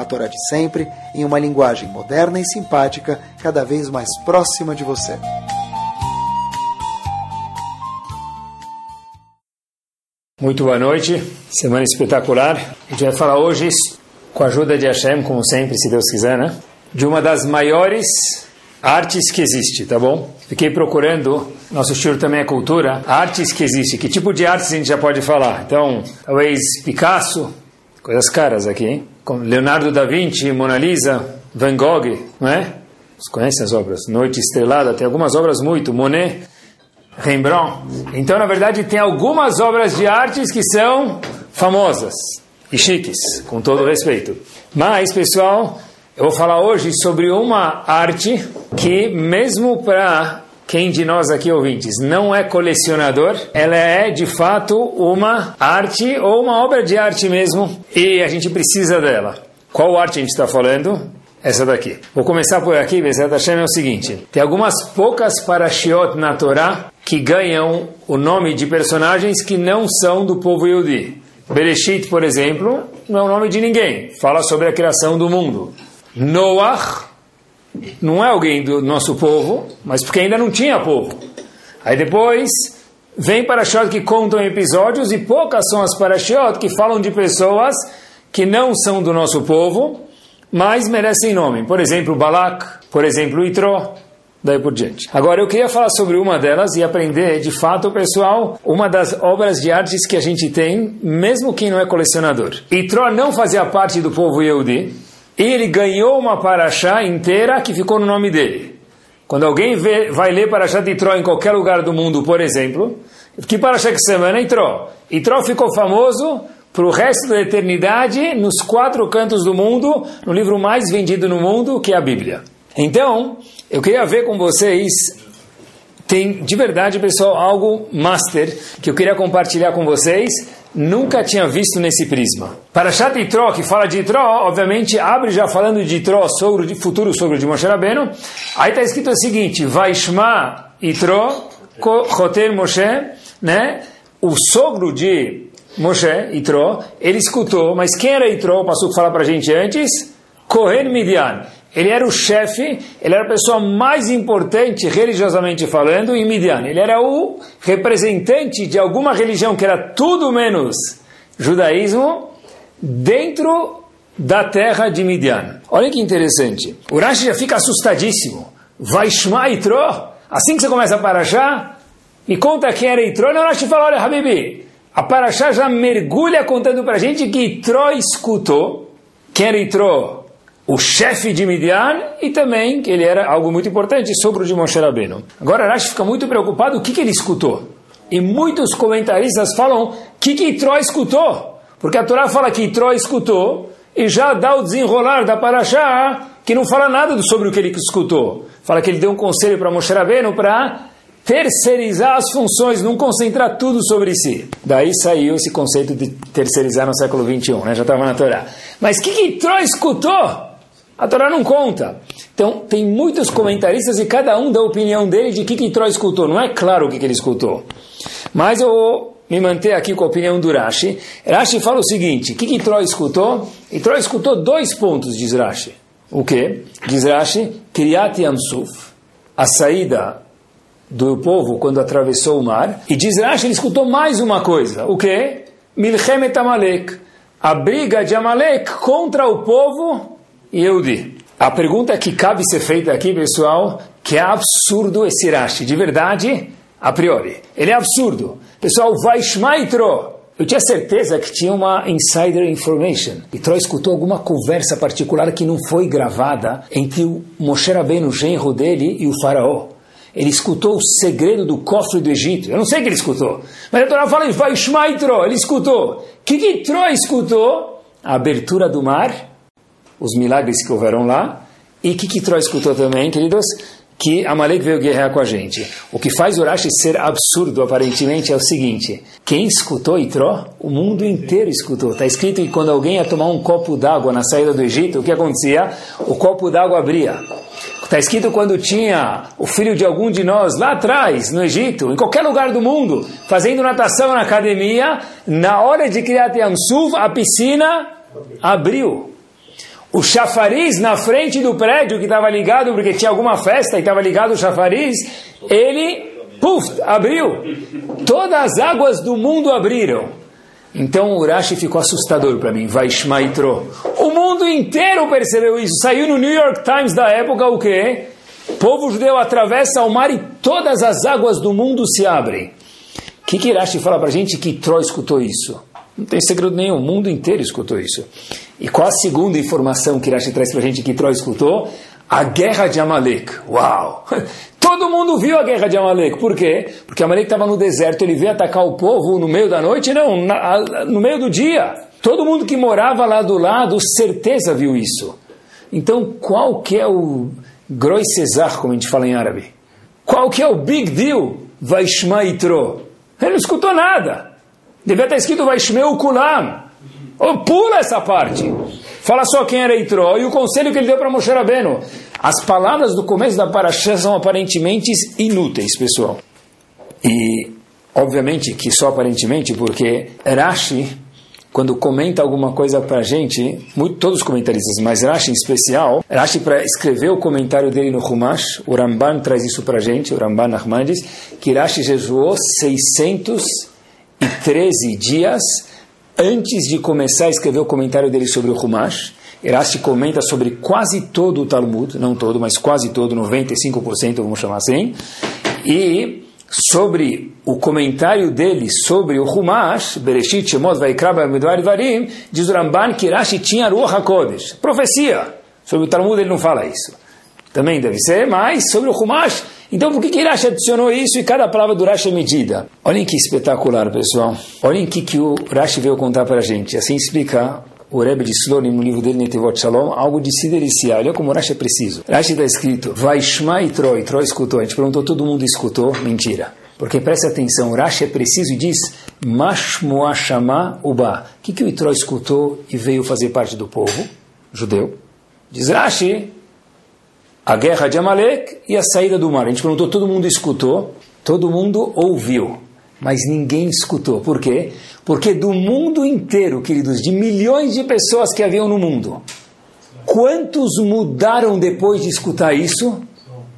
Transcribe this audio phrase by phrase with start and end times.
[0.00, 4.84] a Torá de sempre, em uma linguagem moderna e simpática, cada vez mais próxima de
[4.84, 5.18] você.
[10.40, 12.74] Muito boa noite, semana espetacular.
[12.88, 13.68] A gente vai falar hoje,
[14.32, 16.56] com a ajuda de Hashem, como sempre, se Deus quiser, né?
[16.94, 18.06] De uma das maiores
[18.82, 20.30] artes que existe, tá bom?
[20.48, 23.98] Fiquei procurando, nosso estilo também é cultura, artes que existe.
[23.98, 25.62] Que tipo de artes a gente já pode falar?
[25.66, 27.52] Então, talvez Picasso,
[28.10, 29.08] coisas caras aqui, hein?
[29.44, 32.62] Leonardo da Vinci, Mona Lisa, Van Gogh, não é?
[33.16, 34.00] Vocês conhecem as obras?
[34.08, 36.40] Noite Estrelada, tem algumas obras muito, Monet,
[37.16, 37.82] Rembrandt.
[38.14, 41.20] Então, na verdade, tem algumas obras de artes que são
[41.52, 42.12] famosas
[42.72, 44.36] e chiques, com todo respeito.
[44.74, 45.80] Mas, pessoal,
[46.16, 48.44] eu vou falar hoje sobre uma arte
[48.76, 50.39] que, mesmo para
[50.70, 56.40] quem de nós aqui ouvintes não é colecionador, ela é de fato uma arte ou
[56.40, 59.42] uma obra de arte mesmo e a gente precisa dela.
[59.72, 61.10] Qual arte a gente está falando?
[61.42, 61.98] Essa daqui.
[62.14, 64.28] Vou começar por aqui, Bezerra Hashem, é o seguinte.
[64.30, 70.24] Tem algumas poucas parashiot na Torá que ganham o nome de personagens que não são
[70.24, 71.20] do povo Yehudi.
[71.52, 74.10] Bereshit, por exemplo, não é o nome de ninguém.
[74.20, 75.74] Fala sobre a criação do mundo.
[76.14, 77.09] Noach
[78.00, 81.18] não é alguém do nosso povo, mas porque ainda não tinha povo.
[81.84, 82.50] Aí depois
[83.16, 87.74] vem Parashot que contam episódios e poucas são as Parashot que falam de pessoas
[88.32, 90.00] que não são do nosso povo,
[90.52, 91.64] mas merecem nome.
[91.64, 93.94] Por exemplo, Balak, por exemplo, Itró,
[94.42, 95.08] daí por diante.
[95.12, 99.60] Agora eu queria falar sobre uma delas e aprender, de fato, pessoal, uma das obras
[99.60, 102.54] de artes que a gente tem, mesmo quem não é colecionador.
[102.70, 104.94] Itró não fazia parte do povo Yehudi,
[105.42, 108.78] ele ganhou uma paraxá inteira que ficou no nome dele.
[109.26, 112.98] Quando alguém vê, vai ler paraxá de Itró em qualquer lugar do mundo, por exemplo,
[113.46, 114.90] que paraxá que semana é Itró?
[115.10, 116.40] Itró ficou famoso
[116.72, 121.40] para o resto da eternidade nos quatro cantos do mundo, no livro mais vendido no
[121.40, 122.42] mundo, que é a Bíblia.
[122.76, 123.38] Então,
[123.70, 124.92] eu queria ver com vocês,
[126.06, 130.28] tem de verdade, pessoal, algo master que eu queria compartilhar com vocês
[130.74, 132.56] nunca tinha visto nesse prisma.
[132.72, 136.74] Para Shat Itró, que fala de Itró, obviamente abre já falando de Itró, sogro de
[136.74, 138.10] futuro sogro de Moshe Rabbeinu.
[138.56, 141.48] Aí está escrito o seguinte: Vaishma Itró,
[142.16, 142.80] Choter Moshe,
[143.42, 143.82] né?
[144.20, 145.46] O sogro de
[145.78, 148.64] Moshe, Itró, ele escutou, mas quem era Itró?
[148.64, 150.14] Passou a falar para a gente antes?
[150.46, 151.46] Kohen Midian.
[151.74, 156.66] Ele era o chefe, ele era a pessoa mais importante religiosamente falando em Midian.
[156.66, 160.76] Ele era o representante de alguma religião que era tudo menos
[161.38, 162.30] judaísmo
[162.82, 163.84] dentro
[164.18, 165.60] da terra de Midian.
[165.70, 166.76] Olha que interessante.
[166.90, 168.52] O Rashi já fica assustadíssimo.
[168.78, 169.78] Vai Shma Itro?
[170.30, 171.78] Assim que você começa a parachar,
[172.26, 173.32] me conta quem era Itro.
[173.32, 177.92] Não, o Rashi fala, olha, Habibi, a parachá já mergulha contando para gente que Itro
[177.92, 178.92] escutou.
[179.32, 180.19] Quem era Itro?
[180.70, 184.78] O chefe de Midian e também que ele era algo muito importante, sogro de Moshe
[184.78, 185.24] Rabbeinu.
[185.40, 187.70] Agora Rashi fica muito preocupado o que, que ele escutou.
[188.08, 191.58] E muitos comentaristas falam o que, que Itró escutou.
[191.80, 196.54] Porque a Torá fala que Itró escutou e já dá o desenrolar da Parashá que
[196.54, 198.46] não fala nada sobre o que ele escutou.
[198.62, 200.86] Fala que ele deu um conselho para Moshe Rabbeinu para
[201.24, 204.48] terceirizar as funções, não concentrar tudo sobre si.
[204.64, 207.74] Daí saiu esse conceito de terceirizar no século 21, né?
[207.74, 208.46] já estava na Torá.
[208.80, 210.49] Mas o que, que Itró escutou?
[211.00, 211.96] A Torá não conta.
[212.34, 215.86] Então, tem muitos comentaristas e cada um dá a opinião dele de que que Itró
[215.86, 216.28] escutou.
[216.28, 217.64] Não é claro o que, que ele escutou.
[218.34, 220.98] Mas eu vou me manter aqui com a opinião do Rashi.
[221.26, 223.48] Rashi fala o seguinte, o que, que Itró escutou?
[223.72, 225.74] Itró escutou dois pontos, diz Rashi.
[226.10, 226.64] O que?
[226.86, 228.90] Diz Rashi, Kriyat Yamsuf,
[229.34, 230.20] a saída
[230.90, 232.82] do povo quando atravessou o mar.
[232.90, 234.84] E diz Rashi, ele escutou mais uma coisa.
[234.84, 235.44] O que?
[235.74, 236.98] Milchemet Amalek,
[237.40, 240.09] a briga de Amalek contra o povo
[240.52, 241.16] Yehudi.
[241.38, 245.64] A pergunta que cabe ser feita aqui, pessoal, que é absurdo esse Rashi.
[245.64, 246.50] De verdade,
[246.80, 247.36] a priori.
[247.56, 248.38] Ele é absurdo.
[248.60, 250.10] Pessoal, vai Shmaitro.
[250.38, 253.16] Eu tinha certeza que tinha uma insider information.
[253.32, 258.52] Itro escutou alguma conversa particular que não foi gravada entre o Moshe Rabbeinu, o genro
[258.52, 259.68] dele, e o faraó.
[260.16, 262.50] Ele escutou o segredo do cofre do Egito.
[262.50, 263.42] Eu não sei o que ele escutou.
[263.70, 265.24] Mas a Torá fala, vai Shmaitro.
[265.24, 265.98] Ele escutou.
[265.98, 267.82] O que, que Itro escutou?
[268.02, 269.29] A abertura do mar
[270.00, 271.46] os milagres que houveram lá
[271.82, 273.44] E que, que Tró escutou também, queridos?
[273.98, 275.66] Que Amalek veio guerrear com a gente.
[275.92, 280.46] O que faz o Rashi ser absurdo, aparentemente, é o seguinte: quem escutou Itró?
[280.58, 281.92] O mundo inteiro escutou.
[281.92, 285.02] Está escrito que quando alguém ia tomar um copo d'água na saída do Egito, o
[285.02, 285.70] que acontecia?
[286.00, 287.18] O copo d'água abria.
[287.82, 291.96] Está escrito quando tinha o filho de algum de nós lá atrás, no Egito, em
[291.96, 297.88] qualquer lugar do mundo, fazendo natação na academia, na hora de criar Yamsuf, a piscina
[298.40, 299.09] abriu.
[299.92, 304.00] O chafariz na frente do prédio que estava ligado, porque tinha alguma festa e estava
[304.00, 304.94] ligado o chafariz,
[305.48, 307.42] ele, puf, abriu.
[308.06, 310.20] Todas as águas do mundo abriram.
[310.72, 312.68] Então o Urashi ficou assustador para mim.
[312.68, 313.68] Vaishmaitro.
[313.98, 315.74] O mundo inteiro percebeu isso.
[315.82, 318.06] Saiu no New York Times da época o quê?
[318.60, 322.52] Povo judeu atravessa o mar e todas as águas do mundo se abrem.
[323.22, 325.60] O que, que Urashi fala para a gente que Troy escutou isso?
[326.00, 328.06] Não tem segredo nenhum, o mundo inteiro escutou isso.
[328.58, 331.68] E qual a segunda informação que Urashi traz para a gente que Troy escutou?
[332.08, 333.30] A guerra de Amalek.
[333.46, 334.06] Uau!
[334.58, 336.18] Todo mundo viu a guerra de Amalek.
[336.18, 336.72] Por quê?
[336.86, 339.92] Porque Amalek estava no deserto, ele veio atacar o povo no meio da noite?
[339.92, 341.74] Não, na, no meio do dia.
[342.00, 345.18] Todo mundo que morava lá do lado, certeza viu isso.
[345.70, 347.28] Então, qual que é o
[347.68, 349.52] Groi Cesar, como a gente fala em árabe?
[350.06, 351.36] Qual que é o big deal?
[351.60, 352.86] Vaishma Itro.
[353.20, 354.29] Ele não escutou nada.
[354.84, 356.64] Devia estar escrito Vaishmeu Kulam.
[357.18, 358.50] Oh, pula essa parte.
[359.02, 361.80] Fala só quem era Itró e o conselho que ele deu para Moshe Rabbeinu.
[362.18, 366.18] As palavras do começo da Parashá são aparentemente inúteis, pessoal.
[367.04, 367.50] E,
[367.94, 370.86] obviamente, que só aparentemente, porque Rashi,
[371.52, 376.04] quando comenta alguma coisa para a gente, muito, todos os comentaristas, mas Rashi em especial,
[376.10, 380.14] Rashi para escrever o comentário dele no Humash, o Ramban traz isso para a gente,
[380.14, 381.02] o Ramban Nachmanides,
[381.40, 382.34] que Rashi jejuou
[384.20, 385.42] 613 dias
[386.18, 391.06] antes de começar a escrever o comentário dele sobre o Humash, Erashi comenta sobre quase
[391.08, 394.94] todo o Talmud, não todo, mas quase todo, 95%, vamos chamar assim,
[395.64, 402.52] e sobre o comentário dele sobre o Humash, Bereshit, Shemot, Vaikra, Bamidvar Varim, diz o
[402.52, 405.36] Ramban que Rashi tinha Ruach HaKodesh, profecia.
[405.64, 406.92] Sobre o Talmud ele não fala isso.
[407.52, 409.42] Também deve ser, mas sobre o Humash,
[409.72, 412.68] então por que, que Rashi adicionou isso e cada palavra do Rashi é medida?
[412.84, 414.36] Olhem que espetacular, pessoal.
[414.62, 416.76] Olhem o que, que o Rashi veio contar para a gente.
[416.76, 420.98] Assim explica o Rebbe de Slonim, no livro dele, Netevot Shalom, algo de se deliciar.
[420.98, 422.02] Olha como Rashi é preciso.
[422.08, 424.02] Rashi está escrito, Vaishma e Troi.
[424.02, 424.60] Troi escutou.
[424.60, 425.92] A gente perguntou, todo mundo escutou?
[426.02, 426.52] Mentira.
[426.76, 428.76] Porque preste atenção, Rashi é preciso e diz,
[429.24, 431.26] Mashmoashama Uba.
[431.38, 434.02] O que, que o Itró escutou e veio fazer parte do povo
[434.52, 434.96] judeu?
[435.50, 436.32] Diz Rashi,
[437.52, 439.46] a guerra de Amalek e a saída do mar.
[439.46, 440.94] A gente perguntou, todo mundo escutou?
[441.24, 442.58] Todo mundo ouviu
[443.00, 444.20] mas ninguém escutou.
[444.20, 444.72] Por quê?
[445.04, 449.22] Porque do mundo inteiro, queridos, de milhões de pessoas que haviam no mundo,
[450.04, 453.00] quantos mudaram depois de escutar isso?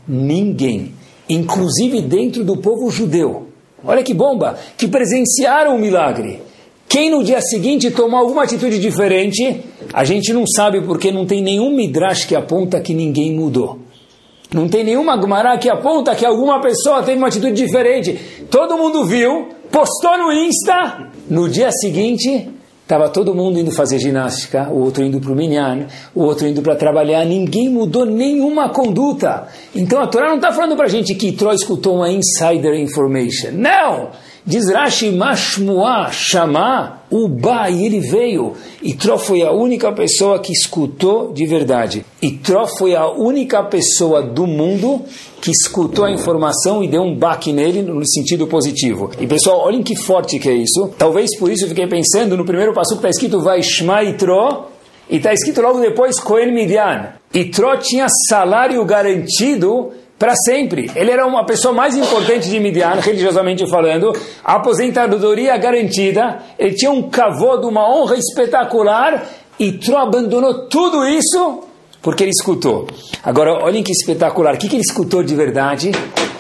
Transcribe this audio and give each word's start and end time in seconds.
Ninguém. 0.07 0.95
Inclusive 1.29 2.01
dentro 2.03 2.45
do 2.45 2.57
povo 2.57 2.91
judeu. 2.91 3.49
Olha 3.85 4.03
que 4.03 4.15
bomba! 4.15 4.57
Que 4.77 4.87
presenciaram 4.87 5.75
o 5.75 5.81
milagre. 5.81 6.41
Quem 6.89 7.11
no 7.11 7.25
dia 7.25 7.41
seguinte 7.41 7.91
tomou 7.91 8.21
alguma 8.21 8.45
atitude 8.45 8.79
diferente, 8.79 9.61
a 9.93 10.05
gente 10.05 10.33
não 10.33 10.45
sabe 10.47 10.83
porque 10.83 11.11
não 11.11 11.27
tem 11.27 11.43
nenhum 11.43 11.75
midrash 11.75 12.27
que 12.27 12.37
aponta 12.37 12.81
que 12.81 12.95
ninguém 12.95 13.35
mudou. 13.35 13.79
Não 14.53 14.69
tem 14.69 14.85
nenhuma 14.85 15.17
Gumará 15.17 15.57
que 15.57 15.71
aponta 15.71 16.15
que 16.15 16.27
alguma 16.27 16.61
pessoa 16.61 17.03
teve 17.03 17.19
uma 17.19 17.29
atitude 17.29 17.55
diferente. 17.55 18.47
Todo 18.51 18.77
mundo 18.77 19.05
viu, 19.05 19.49
postou 19.71 20.19
no 20.19 20.33
Insta. 20.33 21.11
No 21.29 21.49
dia 21.49 21.71
seguinte, 21.73 22.51
estava 22.83 23.09
todo 23.09 23.35
mundo 23.35 23.59
indo 23.59 23.71
fazer 23.71 23.99
ginástica, 23.99 24.69
o 24.71 24.83
outro 24.83 25.03
indo 25.03 25.19
para 25.19 25.33
o 25.33 25.35
Minyan, 25.35 25.87
o 26.15 26.23
outro 26.25 26.47
indo 26.47 26.61
para 26.61 26.77
trabalhar. 26.77 27.25
Ninguém 27.25 27.71
mudou 27.71 28.05
nenhuma 28.05 28.69
conduta. 28.69 29.49
Então 29.75 30.01
a 30.01 30.07
Torá 30.07 30.29
não 30.29 30.37
está 30.37 30.53
falando 30.53 30.77
para 30.77 30.85
a 30.85 30.91
gente 30.91 31.15
que 31.15 31.33
Troy 31.33 31.55
escutou 31.55 31.97
uma 31.97 32.11
insider 32.11 32.75
information. 32.75 33.53
Não! 33.53 34.11
Diz 34.45 34.69
Rashi 34.69 35.13
Mashmua 35.13 36.11
Shama 36.11 37.03
Uba, 37.09 37.71
e 37.71 37.87
ele 37.87 38.01
veio. 38.01 38.55
E 38.83 38.93
Tró 38.95 39.17
foi 39.17 39.43
a 39.43 39.53
única 39.53 39.93
pessoa 39.93 40.41
que 40.41 40.53
escutou 40.53 41.33
de 41.33 41.47
verdade. 41.47 42.05
E 42.21 42.33
Tró 42.33 42.67
foi 42.67 42.97
a 42.97 43.09
única 43.09 43.63
pessoa 43.63 44.21
do 44.21 44.45
mundo 44.45 45.03
que 45.41 45.53
escutou 45.53 46.05
a 46.05 46.11
informação 46.11 46.83
e 46.83 46.89
deu 46.89 47.03
um 47.03 47.17
baque 47.17 47.53
nele 47.53 47.83
no 47.83 48.05
sentido 48.05 48.49
positivo. 48.49 49.11
E 49.21 49.29
pessoal, 49.29 49.61
olhem 49.61 49.83
que 49.83 49.95
forte 49.95 50.41
que 50.41 50.49
é 50.49 50.55
isso. 50.55 50.91
Talvez 50.99 51.39
por 51.39 51.49
isso 51.49 51.65
eu 51.65 51.69
fiquei 51.69 51.87
pensando 51.87 52.37
no 52.37 52.45
primeiro 52.45 52.73
passo 52.73 52.95
que 52.95 52.97
está 52.97 53.11
escrito 53.11 53.41
vai 53.41 53.63
Shma 53.63 54.03
e 54.03 54.15
Tró, 54.15 54.71
e 55.09 55.19
está 55.19 55.33
escrito 55.33 55.61
logo 55.61 55.79
depois 55.79 56.19
Cohen 56.19 56.53
Midian. 56.53 57.13
E 57.33 57.45
Tró 57.45 57.77
tinha 57.77 58.07
salário 58.29 58.85
garantido 58.85 59.93
para 60.23 60.37
sempre. 60.37 60.89
Ele 60.95 61.11
era 61.11 61.27
uma 61.27 61.45
pessoa 61.45 61.75
mais 61.75 61.97
importante 61.97 62.49
de 62.49 62.61
Midian, 62.61 62.95
religiosamente 63.01 63.69
falando, 63.69 64.13
aposentadoria 64.45 65.57
garantida, 65.59 66.39
ele 66.57 66.77
tinha 66.77 66.93
um 66.93 67.11
cavô 67.11 67.57
uma 67.67 67.93
honra 67.93 68.17
espetacular, 68.17 69.29
e 69.59 69.73
Tro 69.73 69.97
abandonou 69.97 70.69
tudo 70.69 71.05
isso 71.09 71.65
porque 72.01 72.23
ele 72.23 72.31
escutou. 72.31 72.87
Agora, 73.25 73.65
olhem 73.65 73.83
que 73.83 73.91
espetacular. 73.91 74.55
O 74.55 74.59
que, 74.59 74.69
que 74.69 74.77
ele 74.77 74.85
escutou 74.87 75.25
de 75.25 75.35
verdade? 75.35 75.91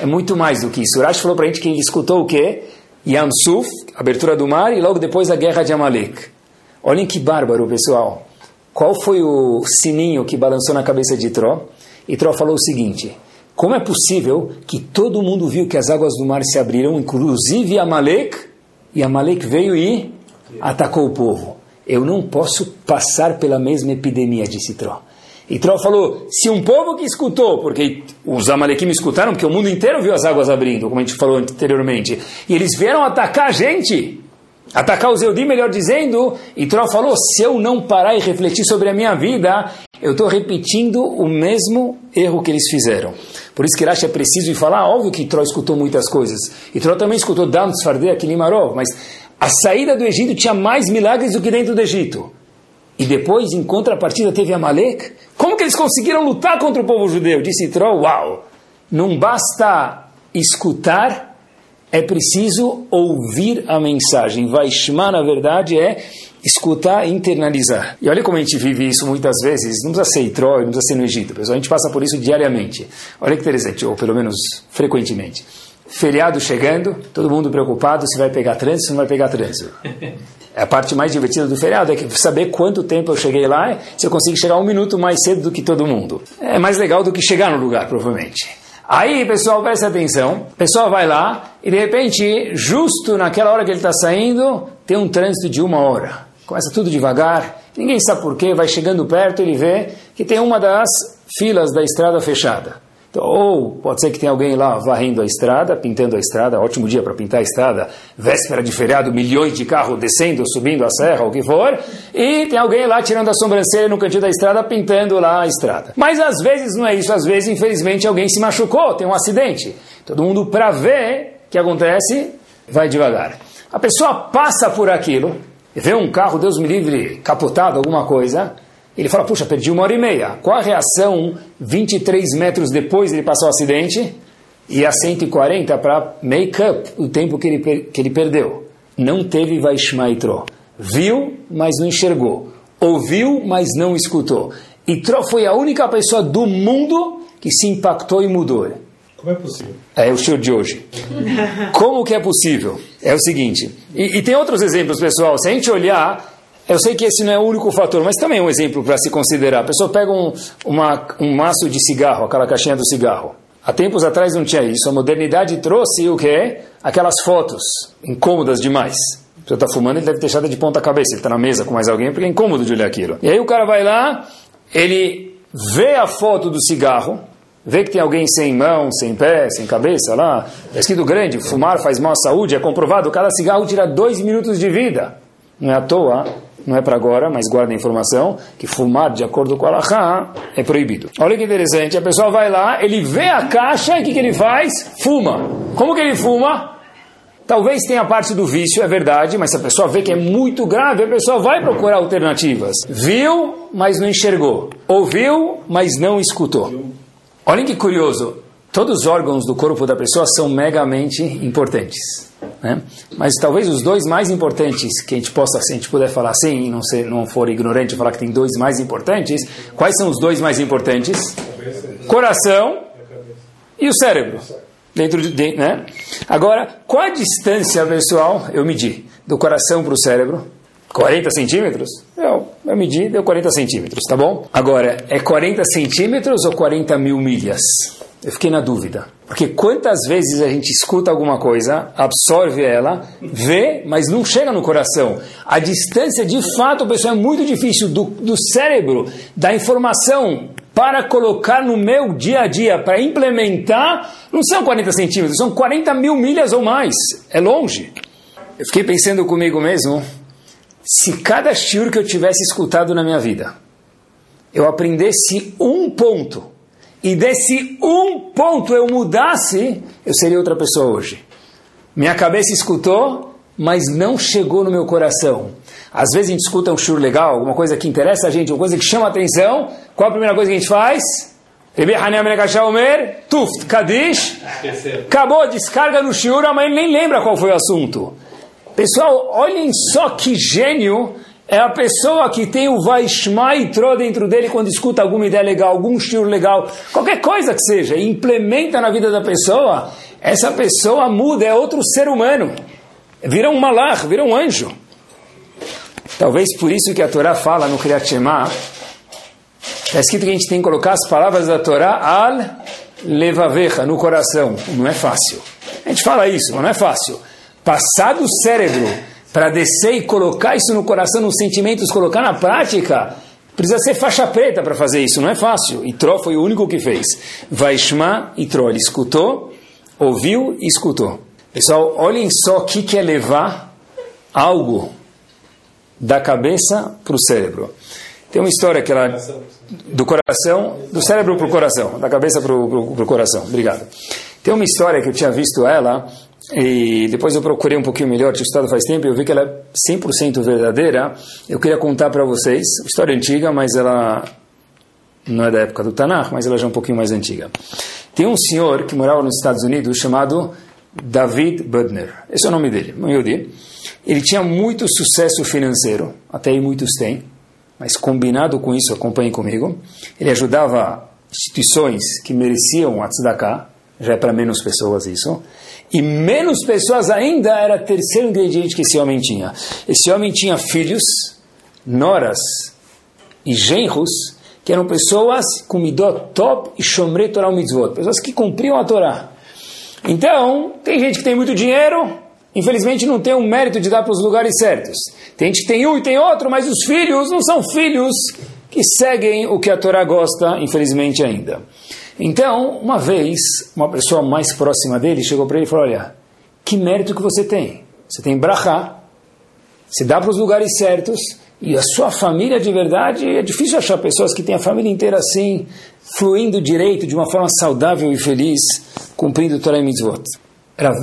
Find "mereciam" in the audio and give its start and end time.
372.34-373.02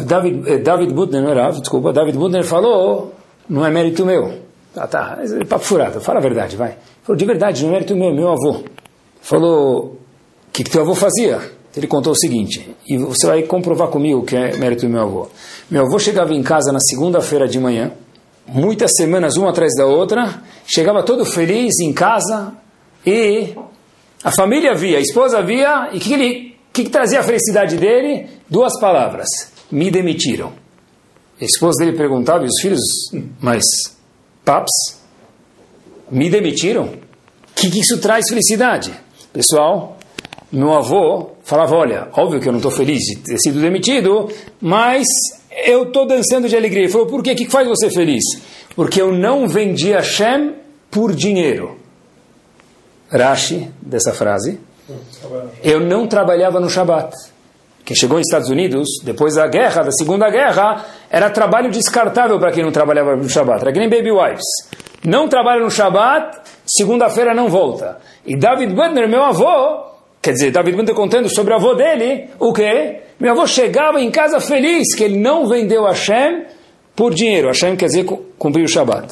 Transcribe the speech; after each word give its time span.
David, 0.05 0.49
eh, 0.49 0.57
David 0.57 0.93
Budner, 0.93 1.21
não 1.21 1.29
era, 1.29 1.51
desculpa, 1.51 1.93
David 1.93 2.17
Budner 2.17 2.43
falou, 2.43 3.13
não 3.47 3.65
é 3.65 3.71
mérito 3.71 4.05
meu. 4.05 4.33
Ah, 4.75 4.87
tá, 4.87 5.19
é 5.23 5.45
papo 5.45 5.63
furado, 5.63 6.01
fala 6.01 6.19
a 6.19 6.21
verdade, 6.21 6.57
vai. 6.57 6.77
Falou, 7.03 7.17
de 7.17 7.25
verdade, 7.25 7.63
não 7.63 7.69
é 7.69 7.73
mérito 7.73 7.95
meu, 7.95 8.13
meu 8.13 8.29
avô. 8.29 8.63
Falou, 9.21 9.79
o 9.85 10.08
que, 10.59 10.63
que 10.65 10.71
teu 10.71 10.81
avô 10.81 10.93
fazia? 10.93 11.39
Ele 11.75 11.87
contou 11.87 12.11
o 12.11 12.15
seguinte, 12.15 12.75
e 12.85 12.97
você 12.97 13.25
vai 13.25 13.43
comprovar 13.43 13.87
comigo 13.87 14.25
que 14.25 14.35
é 14.35 14.57
mérito 14.57 14.85
do 14.85 14.91
meu 14.91 15.03
avô. 15.03 15.27
Meu 15.69 15.85
avô 15.85 15.97
chegava 15.97 16.33
em 16.33 16.43
casa 16.43 16.71
na 16.71 16.79
segunda-feira 16.79 17.47
de 17.47 17.59
manhã, 17.59 17.93
muitas 18.45 18.91
semanas 18.95 19.37
uma 19.37 19.51
atrás 19.51 19.73
da 19.77 19.85
outra, 19.85 20.41
chegava 20.65 21.03
todo 21.03 21.23
feliz 21.23 21.79
em 21.79 21.93
casa 21.93 22.53
e 23.05 23.55
a 24.23 24.31
família 24.31 24.73
via, 24.75 24.97
a 24.97 25.01
esposa 25.01 25.41
via, 25.41 25.89
e 25.93 25.97
o 25.97 25.99
que, 26.01 26.09
que, 26.09 26.55
que, 26.73 26.83
que 26.83 26.89
trazia 26.89 27.21
a 27.21 27.23
felicidade 27.23 27.77
dele? 27.77 28.27
Duas 28.49 28.77
palavras: 28.79 29.27
me 29.71 29.89
demitiram. 29.89 30.51
A 31.39 31.45
esposa 31.45 31.85
dele 31.85 31.95
perguntava, 31.95 32.43
e 32.43 32.47
os 32.47 32.59
filhos, 32.59 32.81
mas, 33.39 33.63
paps, 34.43 34.99
me 36.11 36.29
demitiram? 36.29 36.85
O 36.85 36.99
que, 37.55 37.69
que 37.69 37.79
isso 37.79 37.99
traz 37.99 38.27
felicidade? 38.27 38.91
Pessoal, 39.31 39.98
meu 40.51 40.73
avô 40.73 41.31
falava: 41.43 41.75
Olha, 41.75 42.07
óbvio 42.13 42.39
que 42.39 42.47
eu 42.47 42.51
não 42.51 42.59
estou 42.59 42.71
feliz 42.71 42.99
de 42.99 43.17
ter 43.17 43.37
sido 43.37 43.59
demitido, 43.59 44.29
mas 44.59 45.05
eu 45.65 45.83
estou 45.83 46.07
dançando 46.07 46.47
de 46.47 46.55
alegria. 46.55 46.83
Ele 46.83 46.91
falou: 46.91 47.07
Por 47.07 47.21
quê? 47.21 47.33
O 47.33 47.35
que 47.35 47.49
faz 47.49 47.67
você 47.67 47.89
feliz? 47.89 48.23
Porque 48.75 49.01
eu 49.01 49.11
não 49.11 49.47
vendi 49.47 49.93
a 49.93 50.01
Shem 50.01 50.55
por 50.89 51.13
dinheiro. 51.13 51.77
Rashi, 53.11 53.71
dessa 53.81 54.13
frase, 54.13 54.59
eu 55.63 55.79
não 55.79 56.07
trabalhava 56.07 56.59
no 56.59 56.69
Shabat. 56.69 57.15
Quem 57.83 57.95
chegou 57.95 58.19
nos 58.19 58.27
Estados 58.27 58.49
Unidos, 58.49 58.87
depois 59.03 59.33
da 59.33 59.47
guerra, 59.47 59.81
da 59.81 59.91
Segunda 59.91 60.29
Guerra, 60.29 60.85
era 61.09 61.29
trabalho 61.31 61.71
descartável 61.71 62.37
para 62.39 62.51
quem 62.51 62.63
não 62.63 62.71
trabalhava 62.71 63.15
no 63.15 63.27
Shabat. 63.27 63.61
Era 63.61 63.73
que 63.73 63.79
nem 63.79 63.89
Baby 63.89 64.11
Wives. 64.11 64.45
Não 65.03 65.27
trabalha 65.27 65.63
no 65.63 65.71
Shabat, 65.71 66.37
segunda-feira 66.67 67.33
não 67.33 67.49
volta. 67.49 67.97
E 68.25 68.37
David 68.37 68.75
Butner, 68.75 69.09
meu 69.09 69.23
avô, 69.23 69.88
quer 70.21 70.33
dizer, 70.33 70.51
David 70.51 70.77
Butner 70.77 70.95
contando 70.95 71.29
sobre 71.29 71.53
o 71.53 71.55
avô 71.55 71.73
dele, 71.73 72.29
o 72.39 72.53
quê? 72.53 72.99
Meu 73.19 73.31
avô 73.31 73.45
chegava 73.45 73.99
em 73.99 74.09
casa 74.11 74.39
feliz 74.39 74.95
que 74.95 75.03
ele 75.03 75.17
não 75.17 75.47
vendeu 75.47 75.85
a 75.85 75.89
Hashem 75.89 76.45
por 76.95 77.13
dinheiro. 77.13 77.47
Hashem 77.47 77.75
quer 77.75 77.87
dizer 77.87 78.05
cumprir 78.37 78.63
o 78.63 78.67
Shabat. 78.67 79.07